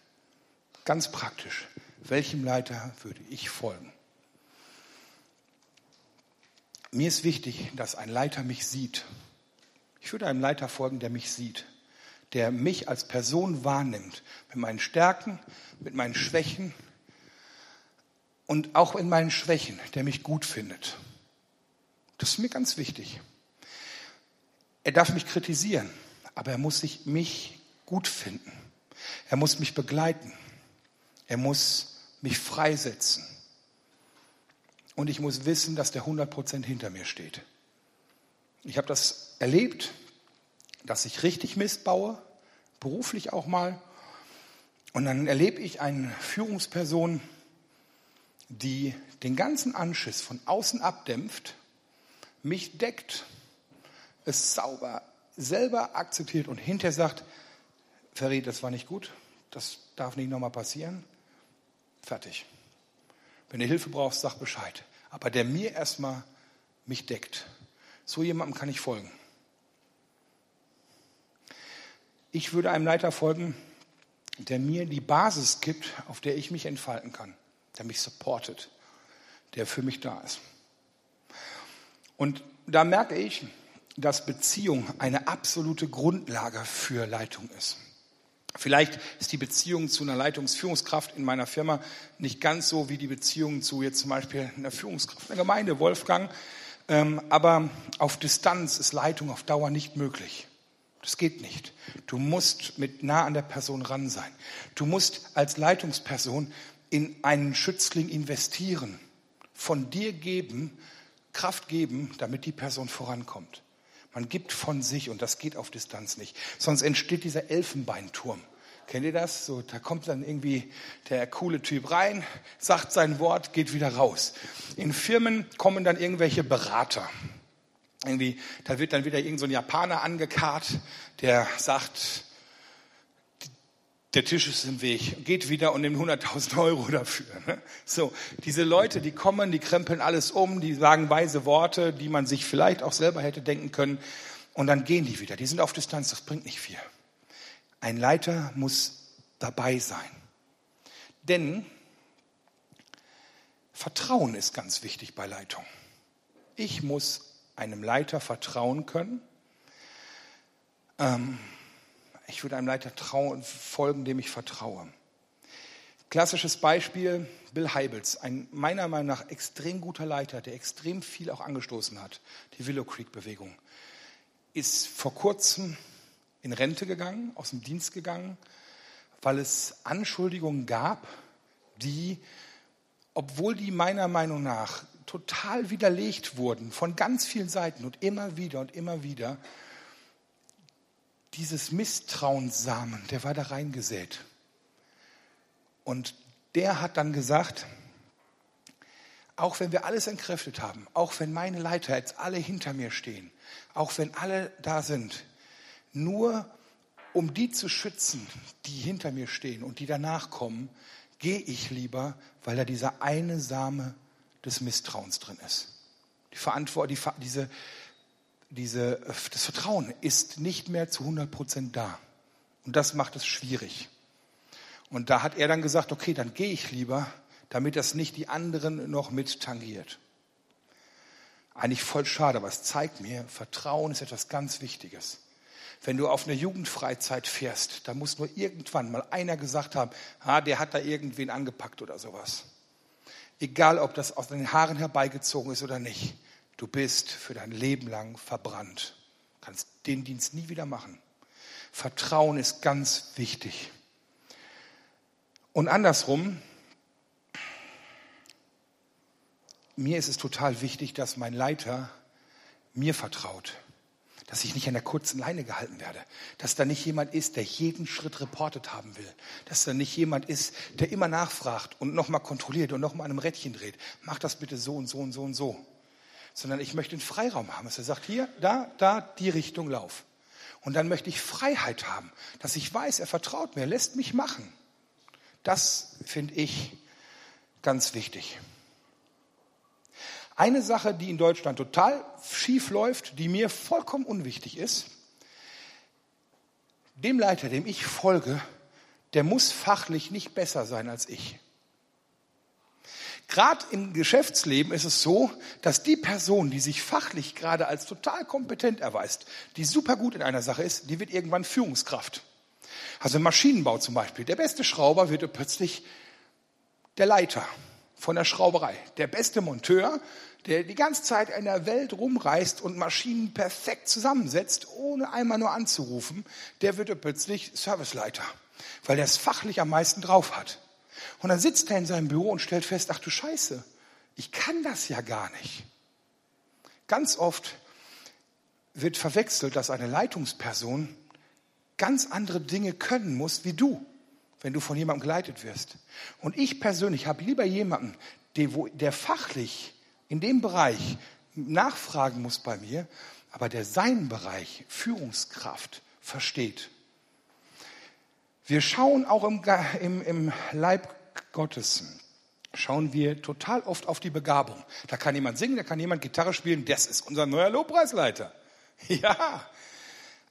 Ganz 0.84 1.14
praktisch. 1.14 1.66
Welchem 2.04 2.44
Leiter 2.44 2.92
würde 3.04 3.22
ich 3.30 3.50
folgen? 3.50 3.93
Mir 6.94 7.08
ist 7.08 7.24
wichtig, 7.24 7.72
dass 7.76 7.96
ein 7.96 8.08
Leiter 8.08 8.44
mich 8.44 8.68
sieht. 8.68 9.06
Ich 10.00 10.12
würde 10.12 10.28
einem 10.28 10.42
Leiter 10.42 10.70
folgen, 10.70 11.00
der 11.00 11.10
mich 11.10 11.32
sieht, 11.32 11.66
der 12.34 12.52
mich 12.52 12.88
als 12.88 13.08
Person 13.08 13.64
wahrnimmt, 13.64 14.22
mit 14.50 14.58
meinen 14.58 14.78
Stärken, 14.78 15.40
mit 15.80 15.96
meinen 15.96 16.14
Schwächen, 16.14 16.72
und 18.46 18.76
auch 18.76 18.96
in 18.96 19.10
meinen 19.10 19.32
Schwächen, 19.32 19.80
der 19.96 20.04
mich 20.04 20.22
gut 20.22 20.46
findet. 20.46 20.98
Das 22.20 22.30
ist 22.30 22.38
mir 22.38 22.50
ganz 22.50 22.78
wichtig. 22.78 23.22
Er 24.84 24.92
darf 24.92 25.10
mich 25.14 25.26
kritisieren, 25.26 25.90
aber 26.36 26.52
er 26.52 26.58
muss 26.60 26.80
sich 26.82 27.08
mich 27.08 27.60
gut 27.88 28.08
finden. 28.08 28.52
Er 29.32 29.38
muss 29.38 29.58
mich 29.58 29.74
begleiten. 29.74 30.32
Er 31.26 31.38
muss 31.38 32.02
mich 32.22 32.38
freisetzen. 32.38 33.26
Und 34.96 35.10
ich 35.10 35.20
muss 35.20 35.46
wissen, 35.46 35.76
dass 35.76 35.92
der 35.92 36.04
100% 36.04 36.64
hinter 36.64 36.90
mir 36.90 37.06
steht. 37.06 37.42
Ich 38.64 38.78
habe 38.78 38.88
das 38.88 39.36
erlebt, 39.40 39.92
dass 40.86 41.06
ich 41.06 41.24
richtig 41.24 41.58
Mist 41.58 41.84
baue, 41.84 42.22
beruflich 42.80 43.34
auch 43.34 43.46
mal. 43.46 43.82
Und 44.94 45.06
dann 45.06 45.28
erlebe 45.28 45.62
ich 45.62 45.82
eine 45.82 46.10
Führungsperson, 46.20 47.22
die 48.50 48.94
den 49.24 49.36
ganzen 49.36 49.76
Anschiss 49.76 50.22
von 50.22 50.40
außen 50.46 50.82
abdämpft, 50.82 51.56
mich 52.44 52.78
deckt, 52.78 53.26
es 54.26 54.54
sauber 54.54 55.02
selber 55.36 55.96
akzeptiert 55.96 56.48
und 56.48 56.58
hinterher 56.58 56.94
sagt, 56.94 57.24
Ferry, 58.14 58.42
das 58.42 58.62
war 58.62 58.70
nicht 58.70 58.88
gut, 58.88 59.12
das 59.50 59.80
darf 59.96 60.16
nicht 60.16 60.30
nochmal 60.30 60.52
passieren. 60.52 61.04
Fertig. 62.02 62.46
Wenn 63.54 63.60
du 63.60 63.68
Hilfe 63.68 63.92
brauchst, 63.92 64.22
sag 64.22 64.40
Bescheid. 64.40 64.84
Aber 65.12 65.30
der 65.30 65.44
mir 65.44 65.74
erstmal 65.74 66.24
mich 66.88 67.06
deckt. 67.06 67.46
So 68.04 68.24
jemandem 68.24 68.58
kann 68.58 68.68
ich 68.68 68.80
folgen. 68.80 69.12
Ich 72.32 72.54
würde 72.54 72.72
einem 72.72 72.84
Leiter 72.84 73.12
folgen, 73.12 73.56
der 74.40 74.58
mir 74.58 74.88
die 74.88 75.02
Basis 75.02 75.62
gibt, 75.62 75.86
auf 76.08 76.20
der 76.20 76.36
ich 76.36 76.50
mich 76.50 76.66
entfalten 76.66 77.14
kann, 77.14 77.36
der 77.78 77.86
mich 77.86 78.02
supportet, 78.02 78.72
der 79.54 79.68
für 79.68 79.84
mich 79.84 80.00
da 80.00 80.20
ist. 80.22 80.40
Und 82.18 82.44
da 82.66 82.84
merke 82.84 83.14
ich, 83.16 83.46
dass 83.98 84.26
Beziehung 84.26 84.92
eine 84.98 85.28
absolute 85.28 85.88
Grundlage 85.88 86.66
für 86.66 87.06
Leitung 87.06 87.48
ist. 87.52 87.78
Vielleicht 88.56 89.00
ist 89.20 89.32
die 89.32 89.38
Beziehung 89.38 89.90
zu 89.90 90.04
einer 90.04 90.16
Leitungsführungskraft 90.16 91.18
in 91.18 91.24
meiner 91.24 91.48
Firma 91.48 91.80
nicht 92.20 92.40
ganz 92.40 92.70
so 92.70 92.88
wie 92.88 92.98
die 92.98 93.08
Beziehung 93.08 93.62
zu 93.62 93.82
jetzt 93.82 94.00
zum 94.00 94.10
Beispiel 94.10 94.52
einer 94.56 94.72
Führungskraft 94.72 95.24
in 95.24 95.36
der 95.36 95.44
Gemeinde, 95.44 95.80
Wolfgang. 95.80 96.30
Ähm, 96.88 97.22
aber 97.30 97.70
auf 97.98 98.18
Distanz 98.18 98.78
ist 98.78 98.94
Leitung 98.94 99.32
auf 99.32 99.44
Dauer 99.44 99.70
nicht 99.70 99.96
möglich. 99.96 100.48
Das 101.02 101.18
geht 101.18 101.42
nicht. 101.42 101.74
Du 102.08 102.18
musst 102.18 102.78
mit 102.78 103.04
nah 103.04 103.26
an 103.26 103.34
der 103.34 103.42
Person 103.42 103.82
ran 103.82 104.10
sein. 104.10 104.32
Du 104.76 104.86
musst 104.86 105.32
als 105.34 105.58
Leitungsperson 105.58 106.52
in 106.90 107.16
einen 107.24 107.56
Schützling 107.56 108.08
investieren, 108.08 109.00
von 109.54 109.90
dir 109.90 110.14
geben, 110.14 110.78
Kraft 111.34 111.68
geben, 111.68 112.12
damit 112.20 112.46
die 112.46 112.52
Person 112.52 112.88
vorankommt. 112.88 113.64
Man 114.14 114.30
gibt 114.30 114.52
von 114.52 114.82
sich 114.82 115.10
und 115.10 115.22
das 115.22 115.40
geht 115.40 115.56
auf 115.56 115.72
Distanz 115.72 116.18
nicht. 116.18 116.36
Sonst 116.60 116.82
entsteht 116.82 117.24
dieser 117.24 117.50
Elfenbeinturm. 117.50 118.42
Kennt 118.88 119.06
ihr 119.06 119.14
das? 119.14 119.46
So, 119.46 119.62
da 119.62 119.80
kommt 119.80 120.08
dann 120.08 120.24
irgendwie 120.24 120.72
der 121.10 121.26
coole 121.26 121.62
Typ 121.62 121.90
rein, 121.90 122.24
sagt 122.60 122.92
sein 122.92 123.20
Wort, 123.20 123.54
geht 123.54 123.74
wieder 123.74 123.96
raus. 123.96 124.34
In 124.76 124.94
Firmen 124.94 125.46
kommen 125.58 125.84
dann 125.84 125.98
irgendwelche 125.98 126.44
Berater. 126.44 127.10
Irgendwie, 128.06 128.40
da 128.66 128.80
wird 128.80 128.92
dann 128.94 129.06
wieder 129.06 129.20
irgendein 129.20 129.38
so 129.40 129.46
Japaner 129.46 130.04
angekarrt, 130.04 130.80
der 131.22 131.48
sagt, 131.58 132.26
der 134.14 134.26
Tisch 134.26 134.48
ist 134.48 134.66
im 134.66 134.82
Weg, 134.82 135.26
geht 135.26 135.50
wieder 135.50 135.74
und 135.74 135.82
nimmt 135.82 135.98
100.000 135.98 136.58
Euro 136.58 136.88
dafür. 136.90 137.26
Ne? 137.48 137.62
So, 137.86 138.14
diese 138.46 138.64
Leute, 138.64 139.02
die 139.02 139.12
kommen, 139.12 139.52
die 139.52 139.60
krempeln 139.60 140.02
alles 140.02 140.32
um, 140.32 140.62
die 140.62 140.74
sagen 140.74 141.10
weise 141.10 141.46
Worte, 141.46 141.94
die 141.94 142.10
man 142.10 142.28
sich 142.28 142.46
vielleicht 142.46 142.84
auch 142.84 142.94
selber 142.94 143.22
hätte 143.22 143.42
denken 143.42 143.72
können, 143.72 143.98
und 144.54 144.68
dann 144.68 144.86
gehen 144.86 145.06
die 145.06 145.20
wieder. 145.20 145.36
Die 145.36 145.48
sind 145.48 145.60
auf 145.60 145.74
Distanz, 145.74 146.12
das 146.12 146.22
bringt 146.22 146.46
nicht 146.46 146.60
viel. 146.60 146.78
Ein 147.82 147.98
Leiter 147.98 148.52
muss 148.56 149.16
dabei 149.40 149.80
sein. 149.80 150.00
Denn 151.24 151.66
Vertrauen 153.74 154.36
ist 154.36 154.54
ganz 154.54 154.84
wichtig 154.84 155.16
bei 155.16 155.26
Leitung. 155.26 155.66
Ich 156.56 156.84
muss 156.84 157.34
einem 157.56 157.84
Leiter 157.84 158.20
vertrauen 158.20 158.86
können. 158.86 159.22
Ähm, 161.00 161.40
ich 162.28 162.44
würde 162.44 162.58
einem 162.58 162.68
Leiter 162.68 162.96
trauen, 162.96 163.44
folgen, 163.44 164.06
dem 164.06 164.20
ich 164.20 164.30
vertraue. 164.30 164.88
Klassisches 166.10 166.58
Beispiel, 166.58 167.28
Bill 167.54 167.70
Heibels, 167.74 168.18
ein 168.18 168.48
meiner 168.52 168.88
Meinung 168.88 169.08
nach 169.08 169.30
extrem 169.30 169.82
guter 169.82 170.06
Leiter, 170.06 170.42
der 170.42 170.54
extrem 170.54 171.02
viel 171.02 171.30
auch 171.32 171.42
angestoßen 171.42 172.02
hat, 172.02 172.22
die 172.58 172.68
Willow 172.68 172.84
Creek 172.84 173.12
Bewegung, 173.12 173.56
ist 174.54 174.88
vor 174.88 175.14
kurzem 175.14 175.76
in 176.44 176.54
Rente 176.54 176.86
gegangen, 176.86 177.32
aus 177.36 177.50
dem 177.50 177.64
Dienst 177.64 177.94
gegangen, 177.94 178.38
weil 179.22 179.40
es 179.40 179.78
Anschuldigungen 179.86 180.66
gab, 180.66 181.08
die, 181.78 182.20
obwohl 183.14 183.56
die 183.56 183.72
meiner 183.72 184.08
Meinung 184.08 184.44
nach 184.44 184.84
total 185.06 185.70
widerlegt 185.70 186.38
wurden 186.38 186.72
von 186.72 186.96
ganz 186.96 187.26
vielen 187.26 187.50
Seiten 187.50 187.86
und 187.86 188.04
immer 188.04 188.38
wieder 188.38 188.60
und 188.60 188.76
immer 188.76 189.04
wieder, 189.04 189.38
dieses 191.36 191.72
Misstrauenssamen, 191.72 193.02
der 193.10 193.24
war 193.24 193.34
da 193.34 193.44
reingesät. 193.44 194.24
Und 195.84 196.16
der 196.56 196.82
hat 196.82 196.98
dann 196.98 197.14
gesagt, 197.14 197.66
auch 199.36 199.60
wenn 199.60 199.72
wir 199.72 199.86
alles 199.86 200.08
entkräftet 200.08 200.62
haben, 200.62 200.88
auch 200.94 201.20
wenn 201.20 201.34
meine 201.34 201.60
Leiter 201.60 201.98
jetzt 201.98 202.20
alle 202.20 202.38
hinter 202.38 202.74
mir 202.74 202.92
stehen, 202.92 203.32
auch 203.74 203.98
wenn 203.98 204.14
alle 204.14 204.52
da 204.62 204.82
sind, 204.82 205.24
nur 205.92 206.46
um 207.14 207.34
die 207.34 207.52
zu 207.52 207.70
schützen, 207.70 208.26
die 208.66 208.80
hinter 208.80 209.12
mir 209.12 209.28
stehen 209.28 209.64
und 209.64 209.80
die 209.80 209.86
danach 209.86 210.30
kommen, 210.30 210.70
gehe 211.20 211.40
ich 211.40 211.70
lieber, 211.70 212.16
weil 212.44 212.56
da 212.56 212.66
dieser 212.66 213.02
eine 213.02 213.40
Same 213.40 213.96
des 214.46 214.62
Misstrauens 214.62 215.20
drin 215.20 215.38
ist. 215.46 215.70
Die 216.34 216.38
Verantwortung, 216.38 216.96
die, 216.96 217.22
diese, 217.22 217.50
diese, 218.56 219.00
das 219.32 219.46
Vertrauen 219.46 219.94
ist 220.02 220.40
nicht 220.40 220.70
mehr 220.70 220.90
zu 220.90 221.04
100 221.04 221.30
Prozent 221.30 221.76
da. 221.76 221.98
Und 222.66 222.76
das 222.76 222.94
macht 222.94 223.16
es 223.16 223.26
schwierig. 223.26 223.90
Und 224.90 225.10
da 225.10 225.24
hat 225.24 225.38
er 225.38 225.48
dann 225.48 225.62
gesagt, 225.62 225.92
okay, 225.92 226.14
dann 226.14 226.34
gehe 226.34 226.52
ich 226.52 226.72
lieber, 226.72 227.08
damit 227.50 227.76
das 227.76 227.96
nicht 227.96 228.16
die 228.16 228.30
anderen 228.30 228.90
noch 228.90 229.10
mit 229.10 229.42
tangiert. 229.42 230.00
Eigentlich 231.56 231.84
voll 231.84 232.06
schade, 232.06 232.38
aber 232.38 232.48
es 232.48 232.64
zeigt 232.64 233.02
mir, 233.02 233.26
Vertrauen 233.28 233.92
ist 233.92 234.02
etwas 234.02 234.28
ganz 234.28 234.62
Wichtiges. 234.62 235.20
Wenn 235.84 235.98
du 235.98 236.08
auf 236.08 236.26
eine 236.26 236.34
Jugendfreizeit 236.34 237.28
fährst, 237.28 237.88
da 237.88 237.94
muss 237.94 238.18
nur 238.18 238.30
irgendwann 238.36 238.92
mal 238.92 239.06
einer 239.12 239.36
gesagt 239.36 239.76
haben, 239.76 239.92
ah, 240.20 240.42
der 240.42 240.60
hat 240.60 240.74
da 240.74 240.80
irgendwen 240.80 241.30
angepackt 241.30 241.82
oder 241.82 242.00
sowas. 242.00 242.46
Egal, 243.40 243.80
ob 243.80 243.94
das 243.94 244.16
aus 244.16 244.30
den 244.30 244.54
Haaren 244.54 244.78
herbeigezogen 244.78 245.52
ist 245.52 245.64
oder 245.64 245.80
nicht. 245.80 246.16
Du 246.58 246.68
bist 246.68 247.10
für 247.10 247.34
dein 247.34 247.52
Leben 247.52 247.88
lang 247.88 248.18
verbrannt. 248.18 248.96
Du 249.36 249.46
kannst 249.46 249.68
den 249.88 250.04
Dienst 250.04 250.34
nie 250.34 250.50
wieder 250.50 250.66
machen. 250.66 251.00
Vertrauen 251.72 252.38
ist 252.38 252.62
ganz 252.62 253.14
wichtig. 253.16 253.72
Und 255.52 255.68
andersrum, 255.68 256.40
mir 259.76 259.98
ist 259.98 260.08
es 260.08 260.18
total 260.18 260.62
wichtig, 260.62 260.94
dass 260.94 261.18
mein 261.18 261.34
Leiter 261.34 261.90
mir 262.76 262.94
vertraut. 262.94 263.56
Dass 264.28 264.44
ich 264.44 264.56
nicht 264.56 264.68
an 264.68 264.74
der 264.74 264.84
kurzen 264.84 265.20
Leine 265.20 265.44
gehalten 265.44 265.80
werde. 265.80 266.00
Dass 266.38 266.56
da 266.56 266.66
nicht 266.66 266.86
jemand 266.86 267.14
ist, 267.14 267.36
der 267.36 267.44
jeden 267.44 267.88
Schritt 267.88 268.22
reportet 268.22 268.74
haben 268.74 268.96
will. 268.96 269.14
Dass 269.46 269.64
da 269.64 269.74
nicht 269.74 269.96
jemand 269.98 270.26
ist, 270.26 270.54
der 270.76 270.92
immer 270.92 271.08
nachfragt 271.08 271.76
und 271.80 271.96
nochmal 271.96 272.22
kontrolliert 272.22 272.72
und 272.72 272.82
nochmal 272.82 273.06
an 273.06 273.12
einem 273.12 273.20
Rädchen 273.20 273.54
dreht. 273.54 273.78
Mach 274.04 274.20
das 274.20 274.38
bitte 274.38 274.58
so 274.58 274.76
und 274.76 274.88
so 274.88 275.00
und 275.00 275.12
so 275.12 275.24
und 275.24 275.34
so 275.34 275.66
sondern 276.34 276.60
ich 276.60 276.74
möchte 276.74 276.94
einen 276.94 277.02
Freiraum 277.02 277.56
haben, 277.56 277.66
dass 277.66 277.78
er 277.78 277.84
sagt, 277.84 278.06
hier, 278.06 278.28
da, 278.42 278.72
da, 278.78 279.02
die 279.02 279.30
Richtung 279.30 279.70
lauf. 279.70 280.04
Und 280.62 280.74
dann 280.74 280.88
möchte 280.88 281.10
ich 281.10 281.22
Freiheit 281.22 281.88
haben, 281.88 282.12
dass 282.40 282.56
ich 282.56 282.74
weiß, 282.74 283.00
er 283.00 283.08
vertraut 283.08 283.56
mir, 283.56 283.66
lässt 283.66 283.96
mich 283.96 284.14
machen. 284.14 284.52
Das 285.44 285.98
finde 286.06 286.36
ich 286.36 286.72
ganz 287.62 287.94
wichtig. 287.94 288.40
Eine 290.36 290.62
Sache, 290.62 290.94
die 290.94 291.10
in 291.10 291.18
Deutschland 291.18 291.58
total 291.58 292.04
schief 292.24 292.70
läuft, 292.70 293.20
die 293.20 293.28
mir 293.28 293.50
vollkommen 293.50 294.06
unwichtig 294.06 294.58
ist, 294.58 294.88
dem 296.96 297.20
Leiter, 297.20 297.50
dem 297.50 297.66
ich 297.66 297.86
folge, 297.86 298.42
der 299.14 299.24
muss 299.24 299.52
fachlich 299.52 300.10
nicht 300.10 300.34
besser 300.34 300.66
sein 300.66 300.90
als 300.90 301.08
ich. 301.08 301.40
Gerade 303.34 303.66
im 303.72 303.94
Geschäftsleben 303.94 304.72
ist 304.72 304.84
es 304.84 305.02
so, 305.02 305.32
dass 305.64 305.82
die 305.82 305.98
Person, 305.98 306.52
die 306.52 306.60
sich 306.60 306.84
fachlich 306.84 307.34
gerade 307.34 307.68
als 307.68 307.88
total 307.88 308.26
kompetent 308.26 308.80
erweist, 308.80 309.26
die 309.58 309.66
super 309.66 309.96
gut 309.96 310.14
in 310.14 310.22
einer 310.22 310.44
Sache 310.44 310.62
ist, 310.62 310.92
die 310.92 311.00
wird 311.00 311.10
irgendwann 311.10 311.44
Führungskraft. 311.44 312.22
Also 313.00 313.18
im 313.18 313.24
Maschinenbau 313.24 313.80
zum 313.80 313.96
Beispiel. 313.96 314.24
Der 314.24 314.36
beste 314.36 314.64
Schrauber 314.64 315.10
wird 315.10 315.34
plötzlich 315.34 315.84
der 317.00 317.08
Leiter 317.08 317.44
von 317.96 318.16
der 318.16 318.24
Schrauberei. 318.24 318.78
Der 318.98 319.08
beste 319.08 319.42
Monteur, 319.42 320.00
der 320.46 320.64
die 320.64 320.76
ganze 320.76 321.02
Zeit 321.02 321.36
in 321.36 321.46
der 321.46 321.66
Welt 321.66 321.94
rumreist 321.94 322.62
und 322.62 322.78
Maschinen 322.78 323.34
perfekt 323.34 323.88
zusammensetzt, 323.88 324.68
ohne 324.76 325.12
einmal 325.12 325.40
nur 325.40 325.50
anzurufen, 325.50 326.24
der 326.62 326.78
wird 326.78 327.02
plötzlich 327.02 327.50
Serviceleiter, 327.56 328.24
weil 328.86 328.98
der 328.98 329.06
es 329.06 329.18
fachlich 329.18 329.60
am 329.60 329.70
meisten 329.70 330.02
drauf 330.02 330.38
hat. 330.38 330.60
Und 331.20 331.30
dann 331.30 331.40
sitzt 331.40 331.70
er 331.72 331.78
in 331.78 331.86
seinem 331.86 332.08
Büro 332.08 332.30
und 332.30 332.40
stellt 332.40 332.66
fest, 332.66 332.90
ach 332.92 333.00
du 333.00 333.10
Scheiße, 333.10 333.64
ich 334.16 334.32
kann 334.32 334.64
das 334.64 334.88
ja 334.90 335.02
gar 335.02 335.30
nicht. 335.32 335.64
Ganz 336.88 337.18
oft 337.18 337.56
wird 338.74 338.98
verwechselt, 338.98 339.56
dass 339.56 339.70
eine 339.70 339.88
Leitungsperson 339.88 340.96
ganz 341.78 342.08
andere 342.12 342.40
Dinge 342.40 342.74
können 342.74 343.16
muss 343.16 343.46
wie 343.46 343.54
du, 343.54 343.86
wenn 344.42 344.54
du 344.54 344.60
von 344.60 344.78
jemandem 344.78 345.02
geleitet 345.02 345.44
wirst. 345.44 345.78
Und 346.20 346.38
ich 346.38 346.60
persönlich 346.60 347.08
habe 347.08 347.24
lieber 347.24 347.44
jemanden, 347.44 347.96
der, 348.36 348.50
der 348.74 348.92
fachlich 348.92 349.74
in 350.10 350.20
dem 350.20 350.42
Bereich 350.42 350.98
nachfragen 351.36 352.22
muss 352.22 352.40
bei 352.40 352.58
mir, 352.58 352.88
aber 353.32 353.50
der 353.50 353.66
seinen 353.66 354.10
Bereich 354.10 354.66
Führungskraft 354.68 355.82
versteht. 356.02 356.70
Wir 358.46 358.60
schauen 358.60 359.06
auch 359.06 359.24
im, 359.24 359.42
im, 359.80 360.02
im 360.02 360.34
Leib 360.52 360.94
Gottes, 361.32 361.84
schauen 362.54 362.92
wir 362.92 363.22
total 363.22 363.62
oft 363.62 363.88
auf 363.88 364.02
die 364.02 364.10
Begabung. 364.10 364.62
Da 364.88 364.98
kann 364.98 365.16
jemand 365.16 365.38
singen, 365.38 365.56
da 365.56 365.64
kann 365.64 365.80
jemand 365.80 366.02
Gitarre 366.02 366.34
spielen, 366.34 366.66
das 366.66 366.86
ist 366.86 367.08
unser 367.08 367.26
neuer 367.26 367.50
Lobpreisleiter. 367.50 368.34
Ja, 368.90 369.48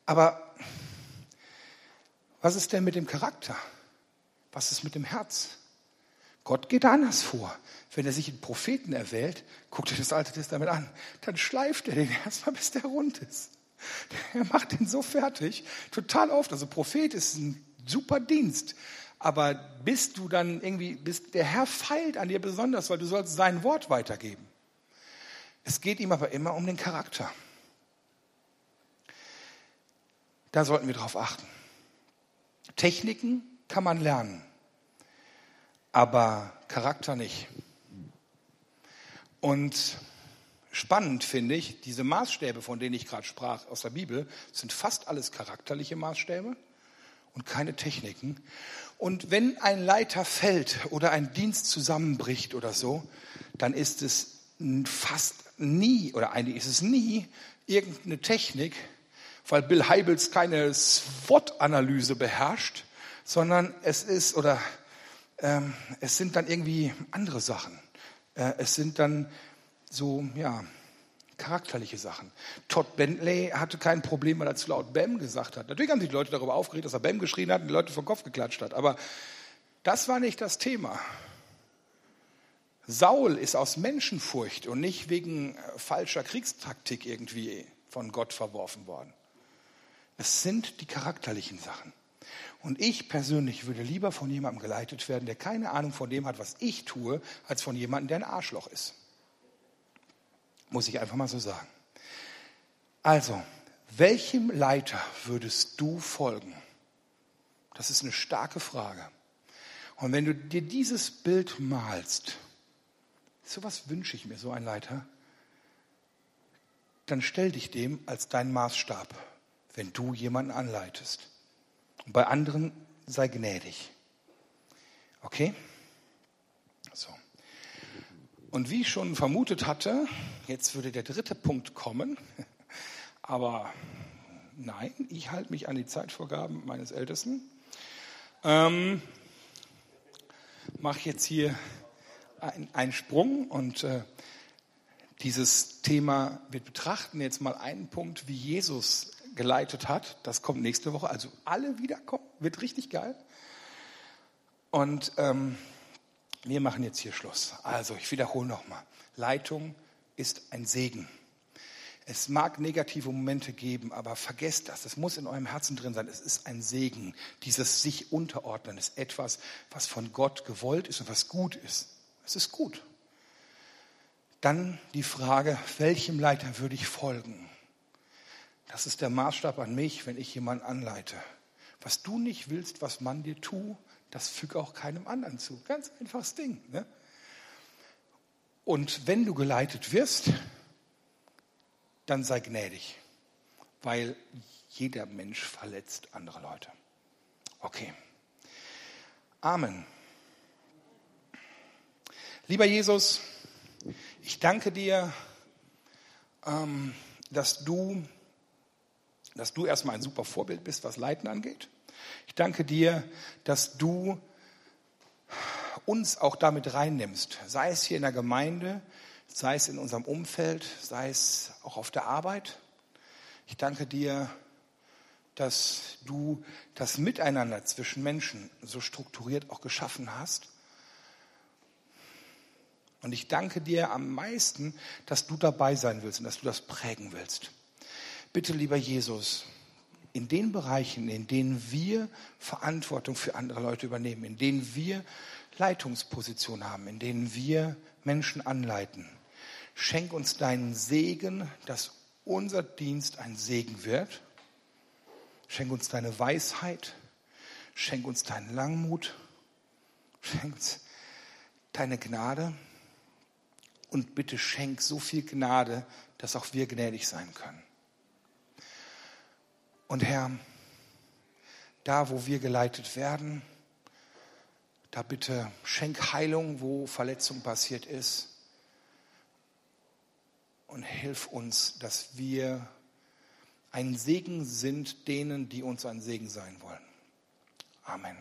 aber 0.05 0.55
was 2.43 2.57
ist 2.57 2.73
denn 2.73 2.85
mit 2.85 2.97
dem 2.97 3.07
Charakter? 3.07 3.57
Was 4.51 4.73
ist 4.73 4.85
mit 4.85 4.95
dem 4.95 5.05
Herz? 5.05 5.51
Gott 6.45 6.69
geht 6.69 6.85
anders 6.85 7.23
vor. 7.23 7.57
Wenn 7.95 8.05
er 8.05 8.13
sich 8.13 8.29
einen 8.29 8.41
Propheten 8.41 8.93
erwählt, 8.93 9.45
guckt 9.71 9.91
euch 9.91 9.99
das 9.99 10.13
Alte 10.13 10.33
Testament 10.33 10.71
an, 10.71 10.91
dann 11.23 11.39
schleift 11.39 11.89
er 11.89 11.95
den 11.95 12.11
erstmal, 12.25 12.55
bis 12.55 12.73
der 12.73 12.83
rund 12.83 13.19
ist. 13.19 13.53
Er 14.35 14.45
macht 14.45 14.79
den 14.79 14.87
so 14.87 15.03
fertig, 15.03 15.65
total 15.91 16.31
oft. 16.31 16.53
Also 16.53 16.67
Prophet 16.67 17.15
ist 17.15 17.37
ein 17.37 17.65
super 17.87 18.21
Dienst. 18.21 18.75
Aber 19.19 19.55
bist 19.55 20.19
du 20.19 20.29
dann 20.29 20.61
irgendwie, 20.61 20.95
bist, 20.95 21.35
der 21.35 21.45
Herr 21.45 21.67
feilt 21.67 22.17
an 22.17 22.29
dir 22.29 22.41
besonders, 22.41 22.91
weil 22.91 22.99
du 22.99 23.07
sollst 23.07 23.37
sein 23.37 23.63
Wort 23.63 23.89
weitergeben. 23.89 24.45
Es 25.65 25.81
geht 25.81 26.01
ihm 26.01 26.11
aber 26.11 26.33
immer 26.33 26.55
um 26.55 26.67
den 26.67 26.77
Charakter. 26.77 27.31
Da 30.51 30.65
sollten 30.65 30.87
wir 30.87 30.95
drauf 30.95 31.17
achten. 31.17 31.47
Techniken 32.75 33.43
kann 33.69 33.85
man 33.85 34.01
lernen, 34.01 34.43
aber 35.93 36.53
Charakter 36.69 37.15
nicht. 37.17 37.47
Und 39.41 39.99
spannend 40.73 41.23
finde 41.23 41.55
ich, 41.55 41.81
diese 41.81 42.03
Maßstäbe, 42.03 42.61
von 42.61 42.79
denen 42.79 42.95
ich 42.95 43.07
gerade 43.07 43.25
sprach 43.25 43.67
aus 43.69 43.83
der 43.83 43.91
Bibel, 43.91 44.27
sind 44.53 44.73
fast 44.73 45.09
alles 45.09 45.33
charakterliche 45.33 45.97
Maßstäbe 45.97 46.57
und 47.35 47.47
keine 47.47 47.75
Techniken. 47.75 48.37
Und 48.99 49.31
wenn 49.31 49.59
ein 49.59 49.85
Leiter 49.85 50.25
fällt 50.25 50.79
oder 50.91 51.11
ein 51.11 51.33
Dienst 51.33 51.67
zusammenbricht 51.67 52.55
oder 52.55 52.73
so, 52.73 53.03
dann 53.59 53.75
ist 53.75 54.03
es 54.03 54.39
fast 54.85 55.35
nie 55.59 56.13
oder 56.15 56.33
eigentlich 56.33 56.57
ist 56.57 56.67
es 56.67 56.83
nie 56.83 57.27
irgendeine 57.67 58.19
Technik, 58.19 58.75
weil 59.49 59.63
Bill 59.63 59.89
Heibels 59.89 60.31
keine 60.31 60.73
SWOT-Analyse 60.73 62.17
beherrscht, 62.17 62.85
sondern 63.25 63.75
es 63.83 64.05
ist 64.05 64.37
oder 64.37 64.61
ähm, 65.39 65.75
es 66.01 66.17
sind 66.17 66.37
dann 66.37 66.47
irgendwie 66.47 66.95
andere 67.11 67.41
Sachen. 67.41 67.79
Äh, 68.35 68.53
es 68.59 68.75
sind 68.75 68.99
dann 68.99 69.29
so, 69.91 70.25
ja, 70.35 70.65
charakterliche 71.43 71.99
Sachen. 71.99 72.31
Todd 72.69 72.97
Bentley 72.97 73.51
hatte 73.53 73.79
kein 73.79 74.01
Problem, 74.01 74.39
weil 74.39 74.47
er 74.47 74.55
zu 74.55 74.69
laut 74.69 74.93
Bam 74.93 75.19
gesagt 75.19 75.57
hat. 75.57 75.69
Natürlich 75.69 75.91
haben 75.91 76.01
sich 76.01 76.09
die 76.09 76.15
Leute 76.15 76.31
darüber 76.31 76.55
aufgeregt, 76.55 76.85
dass 76.85 76.93
er 76.93 77.01
Bam 77.01 77.19
geschrien 77.19 77.51
hat 77.51 77.63
und 77.63 77.69
die 77.69 77.73
Leute 77.73 77.93
vom 77.93 78.05
Kopf 78.05 78.23
geklatscht 78.23 78.63
hat. 78.63 78.75
Aber 78.75 78.97
das 79.83 80.09
war 80.09 80.21
nicht 80.21 80.41
das 80.41 80.59
Thema. 80.59 80.99
Saul 82.87 83.37
ist 83.37 83.57
aus 83.57 83.77
Menschenfurcht 83.77 84.67
und 84.67 84.81
nicht 84.81 85.09
wegen 85.09 85.57
äh, 85.57 85.79
falscher 85.79 86.23
Kriegstaktik 86.23 87.07
irgendwie 87.07 87.67
von 87.89 88.13
Gott 88.13 88.33
verworfen 88.33 88.87
worden. 88.87 89.13
Es 90.19 90.43
sind 90.43 90.81
die 90.81 90.87
charakterlichen 90.87 91.59
Sachen. 91.59 91.93
Und 92.61 92.81
ich 92.81 93.09
persönlich 93.09 93.67
würde 93.67 93.83
lieber 93.83 94.13
von 94.13 94.31
jemandem 94.31 94.63
geleitet 94.63 95.09
werden, 95.09 95.27
der 95.27 95.35
keine 95.35 95.71
Ahnung 95.71 95.93
von 95.93 96.11
dem 96.11 96.27
hat, 96.27 96.39
was 96.39 96.55
ich 96.61 96.85
tue, 96.85 97.21
als 97.49 97.63
von 97.63 97.75
jemandem, 97.75 98.09
der 98.09 98.17
ein 98.19 98.25
Arschloch 98.25 98.69
ist. 98.69 98.95
Muss 100.73 100.89
ich 100.89 100.99
einfach 100.99 101.17
mal 101.17 101.29
so 101.29 101.39
sagen. 101.39 101.67
Also, 103.03 103.41
welchem 103.91 104.51
Leiter 104.51 105.01
würdest 105.25 105.81
du 105.81 105.99
folgen? 105.99 106.55
Das 107.75 107.91
ist 107.91 108.03
eine 108.03 108.13
starke 108.13 108.59
Frage. 108.61 109.09
Und 109.97 110.13
wenn 110.13 110.25
du 110.25 110.35
dir 110.35 110.63
dieses 110.63 111.11
Bild 111.11 111.61
malst, 111.61 112.37
so 113.45 113.63
was 113.63 113.89
wünsche 113.89 114.17
ich 114.17 114.27
mir, 114.27 114.39
so 114.39 114.51
ein 114.51 114.65
Leiter, 114.65 115.07
dann 117.07 117.23
stell 117.23 117.53
dich 117.53 117.71
dem 117.71 118.01
als 118.07 118.29
dein 118.29 118.53
Maßstab 118.53 119.15
wenn 119.75 119.93
du 119.93 120.15
jemanden 120.15 120.51
anleitest. 120.51 121.29
Und 122.07 122.13
bei 122.13 122.27
anderen 122.27 122.73
sei 123.07 123.29
gnädig. 123.29 123.91
Okay? 125.23 125.55
Und 128.53 128.69
wie 128.69 128.83
ich 128.83 128.91
schon 128.91 129.17
vermutet 129.17 129.67
hatte, 129.67 130.07
jetzt 130.47 130.75
würde 130.75 130.93
der 130.93 131.05
dritte 131.05 131.35
Punkt 131.35 131.73
kommen. 131.73 132.19
Aber 133.23 133.73
nein, 134.59 134.93
ich 135.09 135.31
halte 135.31 135.51
mich 135.51 135.71
an 135.71 135.77
die 135.77 135.87
Zeitvorgaben 135.87 136.63
meines 136.67 136.93
Ältesten. 136.93 137.41
Ähm, 138.45 139.01
Mache 140.81 141.01
jetzt 141.05 141.25
hier 141.25 141.59
einen 142.75 142.93
Sprung 142.93 143.49
und 143.49 143.85
äh, 143.85 144.03
dieses 145.23 145.81
Thema, 145.81 146.39
wir 146.51 146.61
betrachten 146.61 147.23
jetzt 147.23 147.41
mal 147.41 147.55
einen 147.55 147.89
Punkt, 147.89 148.29
wie 148.29 148.37
Jesus 148.37 149.13
geleitet 149.35 149.89
hat. 149.89 150.19
Das 150.25 150.43
kommt 150.43 150.61
nächste 150.61 150.93
Woche. 150.93 151.09
Also 151.09 151.31
alle 151.47 151.79
wiederkommen. 151.79 152.27
Wird 152.39 152.61
richtig 152.61 152.91
geil. 152.91 153.15
Und 154.71 155.13
ähm, 155.17 155.57
wir 156.45 156.61
machen 156.61 156.83
jetzt 156.83 156.99
hier 156.99 157.13
Schluss. 157.13 157.55
Also 157.63 157.95
ich 157.95 158.11
wiederhole 158.11 158.47
nochmal. 158.47 158.83
Leitung 159.17 159.75
ist 160.17 160.43
ein 160.51 160.67
Segen. 160.67 161.09
Es 162.05 162.29
mag 162.29 162.59
negative 162.59 163.13
Momente 163.13 163.53
geben, 163.53 163.93
aber 163.93 164.17
vergesst 164.17 164.69
das. 164.69 164.85
Es 164.85 164.97
muss 164.97 165.17
in 165.17 165.29
eurem 165.29 165.47
Herzen 165.47 165.77
drin 165.77 165.95
sein. 165.95 166.09
Es 166.09 166.21
ist 166.21 166.47
ein 166.47 166.61
Segen. 166.61 167.15
Dieses 167.45 167.83
sich 167.83 168.13
unterordnen 168.13 168.77
ist 168.77 168.99
etwas, 168.99 169.39
was 169.71 169.87
von 169.87 170.13
Gott 170.13 170.45
gewollt 170.45 170.89
ist 170.89 171.01
und 171.01 171.09
was 171.09 171.29
gut 171.29 171.55
ist. 171.55 171.89
Es 172.27 172.35
ist 172.35 172.51
gut. 172.51 172.83
Dann 174.41 174.81
die 174.95 175.05
Frage, 175.05 175.57
welchem 175.79 176.19
Leiter 176.19 176.59
würde 176.59 176.75
ich 176.75 176.89
folgen? 176.89 177.49
Das 178.67 178.87
ist 178.87 179.01
der 179.01 179.11
Maßstab 179.11 179.59
an 179.61 179.75
mich, 179.75 180.05
wenn 180.07 180.19
ich 180.19 180.35
jemanden 180.35 180.65
anleite. 180.65 181.15
Was 181.81 182.03
du 182.03 182.19
nicht 182.19 182.51
willst, 182.51 182.83
was 182.83 183.01
man 183.01 183.23
dir 183.23 183.41
tut, 183.41 183.77
das 184.13 184.29
füge 184.29 184.59
auch 184.59 184.75
keinem 184.75 185.09
anderen 185.09 185.39
zu. 185.39 185.61
Ganz 185.65 185.91
einfaches 185.99 186.35
Ding. 186.35 186.63
Ne? 186.71 186.87
Und 188.65 189.07
wenn 189.09 189.25
du 189.25 189.35
geleitet 189.35 189.93
wirst, 189.93 190.31
dann 192.07 192.23
sei 192.23 192.41
gnädig, 192.41 192.99
weil 193.83 194.15
jeder 194.69 195.07
Mensch 195.07 195.41
verletzt 195.43 196.09
andere 196.13 196.41
Leute. 196.41 196.71
Okay. 197.61 197.93
Amen. 199.41 199.85
Lieber 202.47 202.67
Jesus, 202.67 203.21
ich 204.23 204.39
danke 204.39 204.71
dir, 204.71 205.13
ähm, 206.45 206.95
dass 207.31 207.65
du 207.65 208.05
dass 209.35 209.55
du 209.55 209.65
erstmal 209.67 209.95
ein 209.95 210.03
super 210.03 210.25
Vorbild 210.25 210.63
bist, 210.63 210.85
was 210.85 210.97
Leiten 210.97 211.27
angeht. 211.27 211.69
Ich 212.33 212.37
danke 212.37 212.65
dir, 212.65 213.05
dass 213.45 213.77
du 213.77 214.19
uns 215.85 216.17
auch 216.17 216.35
damit 216.35 216.73
reinnimmst, 216.73 217.39
sei 217.47 217.69
es 217.69 217.83
hier 217.83 217.99
in 217.99 218.05
der 218.05 218.11
Gemeinde, 218.11 218.81
sei 219.29 219.57
es 219.57 219.69
in 219.69 219.77
unserem 219.77 220.05
Umfeld, 220.05 220.67
sei 220.81 221.11
es 221.11 221.53
auch 221.63 221.77
auf 221.77 221.91
der 221.91 222.07
Arbeit. 222.07 222.59
Ich 223.49 223.59
danke 223.59 223.87
dir, 223.87 224.31
dass 225.35 225.99
du 226.07 226.43
das 226.75 226.97
Miteinander 226.97 227.67
zwischen 227.67 228.03
Menschen 228.03 228.49
so 228.63 228.81
strukturiert 228.81 229.51
auch 229.51 229.61
geschaffen 229.61 230.19
hast. 230.19 230.49
Und 233.03 233.13
ich 233.13 233.29
danke 233.29 233.61
dir 233.61 233.91
am 233.91 234.09
meisten, 234.09 234.75
dass 235.05 235.27
du 235.27 235.37
dabei 235.37 235.77
sein 235.77 236.03
willst 236.03 236.21
und 236.21 236.25
dass 236.25 236.39
du 236.39 236.47
das 236.47 236.63
prägen 236.63 237.13
willst. 237.13 237.51
Bitte, 238.33 238.55
lieber 238.55 238.77
Jesus, 238.77 239.45
in 240.13 240.29
den 240.29 240.53
Bereichen, 240.53 241.09
in 241.09 241.27
denen 241.27 241.63
wir 241.71 242.09
Verantwortung 242.39 243.17
für 243.17 243.35
andere 243.35 243.61
Leute 243.61 243.87
übernehmen, 243.87 244.25
in 244.25 244.37
denen 244.37 244.75
wir 244.75 245.05
Leitungspositionen 245.59 246.69
haben, 246.69 246.87
in 246.87 246.99
denen 246.99 247.35
wir 247.35 247.77
Menschen 248.05 248.45
anleiten. 248.47 249.09
Schenk 249.75 250.13
uns 250.13 250.37
deinen 250.37 250.75
Segen, 250.75 251.51
dass 251.67 251.93
unser 252.25 252.63
Dienst 252.63 253.19
ein 253.19 253.37
Segen 253.37 253.85
wird. 253.85 254.21
Schenk 255.49 255.73
uns 255.73 255.89
deine 255.89 256.19
Weisheit. 256.19 256.95
Schenk 257.75 258.07
uns 258.07 258.23
deinen 258.23 258.55
Langmut. 258.55 259.15
Schenk 260.21 260.55
uns 260.55 260.81
deine 261.73 261.99
Gnade. 261.99 262.53
Und 263.89 264.15
bitte 264.15 264.39
schenk 264.39 264.81
so 264.83 264.99
viel 264.99 265.23
Gnade, 265.23 265.87
dass 266.19 266.37
auch 266.37 266.53
wir 266.53 266.67
gnädig 266.67 267.07
sein 267.09 267.33
können. 267.35 267.62
Und 269.93 270.03
Herr, 270.03 270.31
da 271.85 272.09
wo 272.09 272.25
wir 272.25 272.39
geleitet 272.39 272.97
werden, 272.97 273.43
da 274.91 275.03
bitte 275.03 275.53
schenk 275.65 276.15
Heilung, 276.15 276.63
wo 276.63 276.87
Verletzung 276.87 277.43
passiert 277.43 277.85
ist. 277.85 278.31
Und 280.67 280.83
hilf 280.83 281.27
uns, 281.27 281.79
dass 281.79 282.17
wir 282.17 282.67
ein 283.71 283.95
Segen 283.95 284.47
sind 284.47 285.09
denen, 285.09 285.51
die 285.51 285.63
uns 285.63 285.85
ein 285.85 286.01
Segen 286.01 286.31
sein 286.31 286.57
wollen. 286.63 286.81
Amen. 287.85 288.17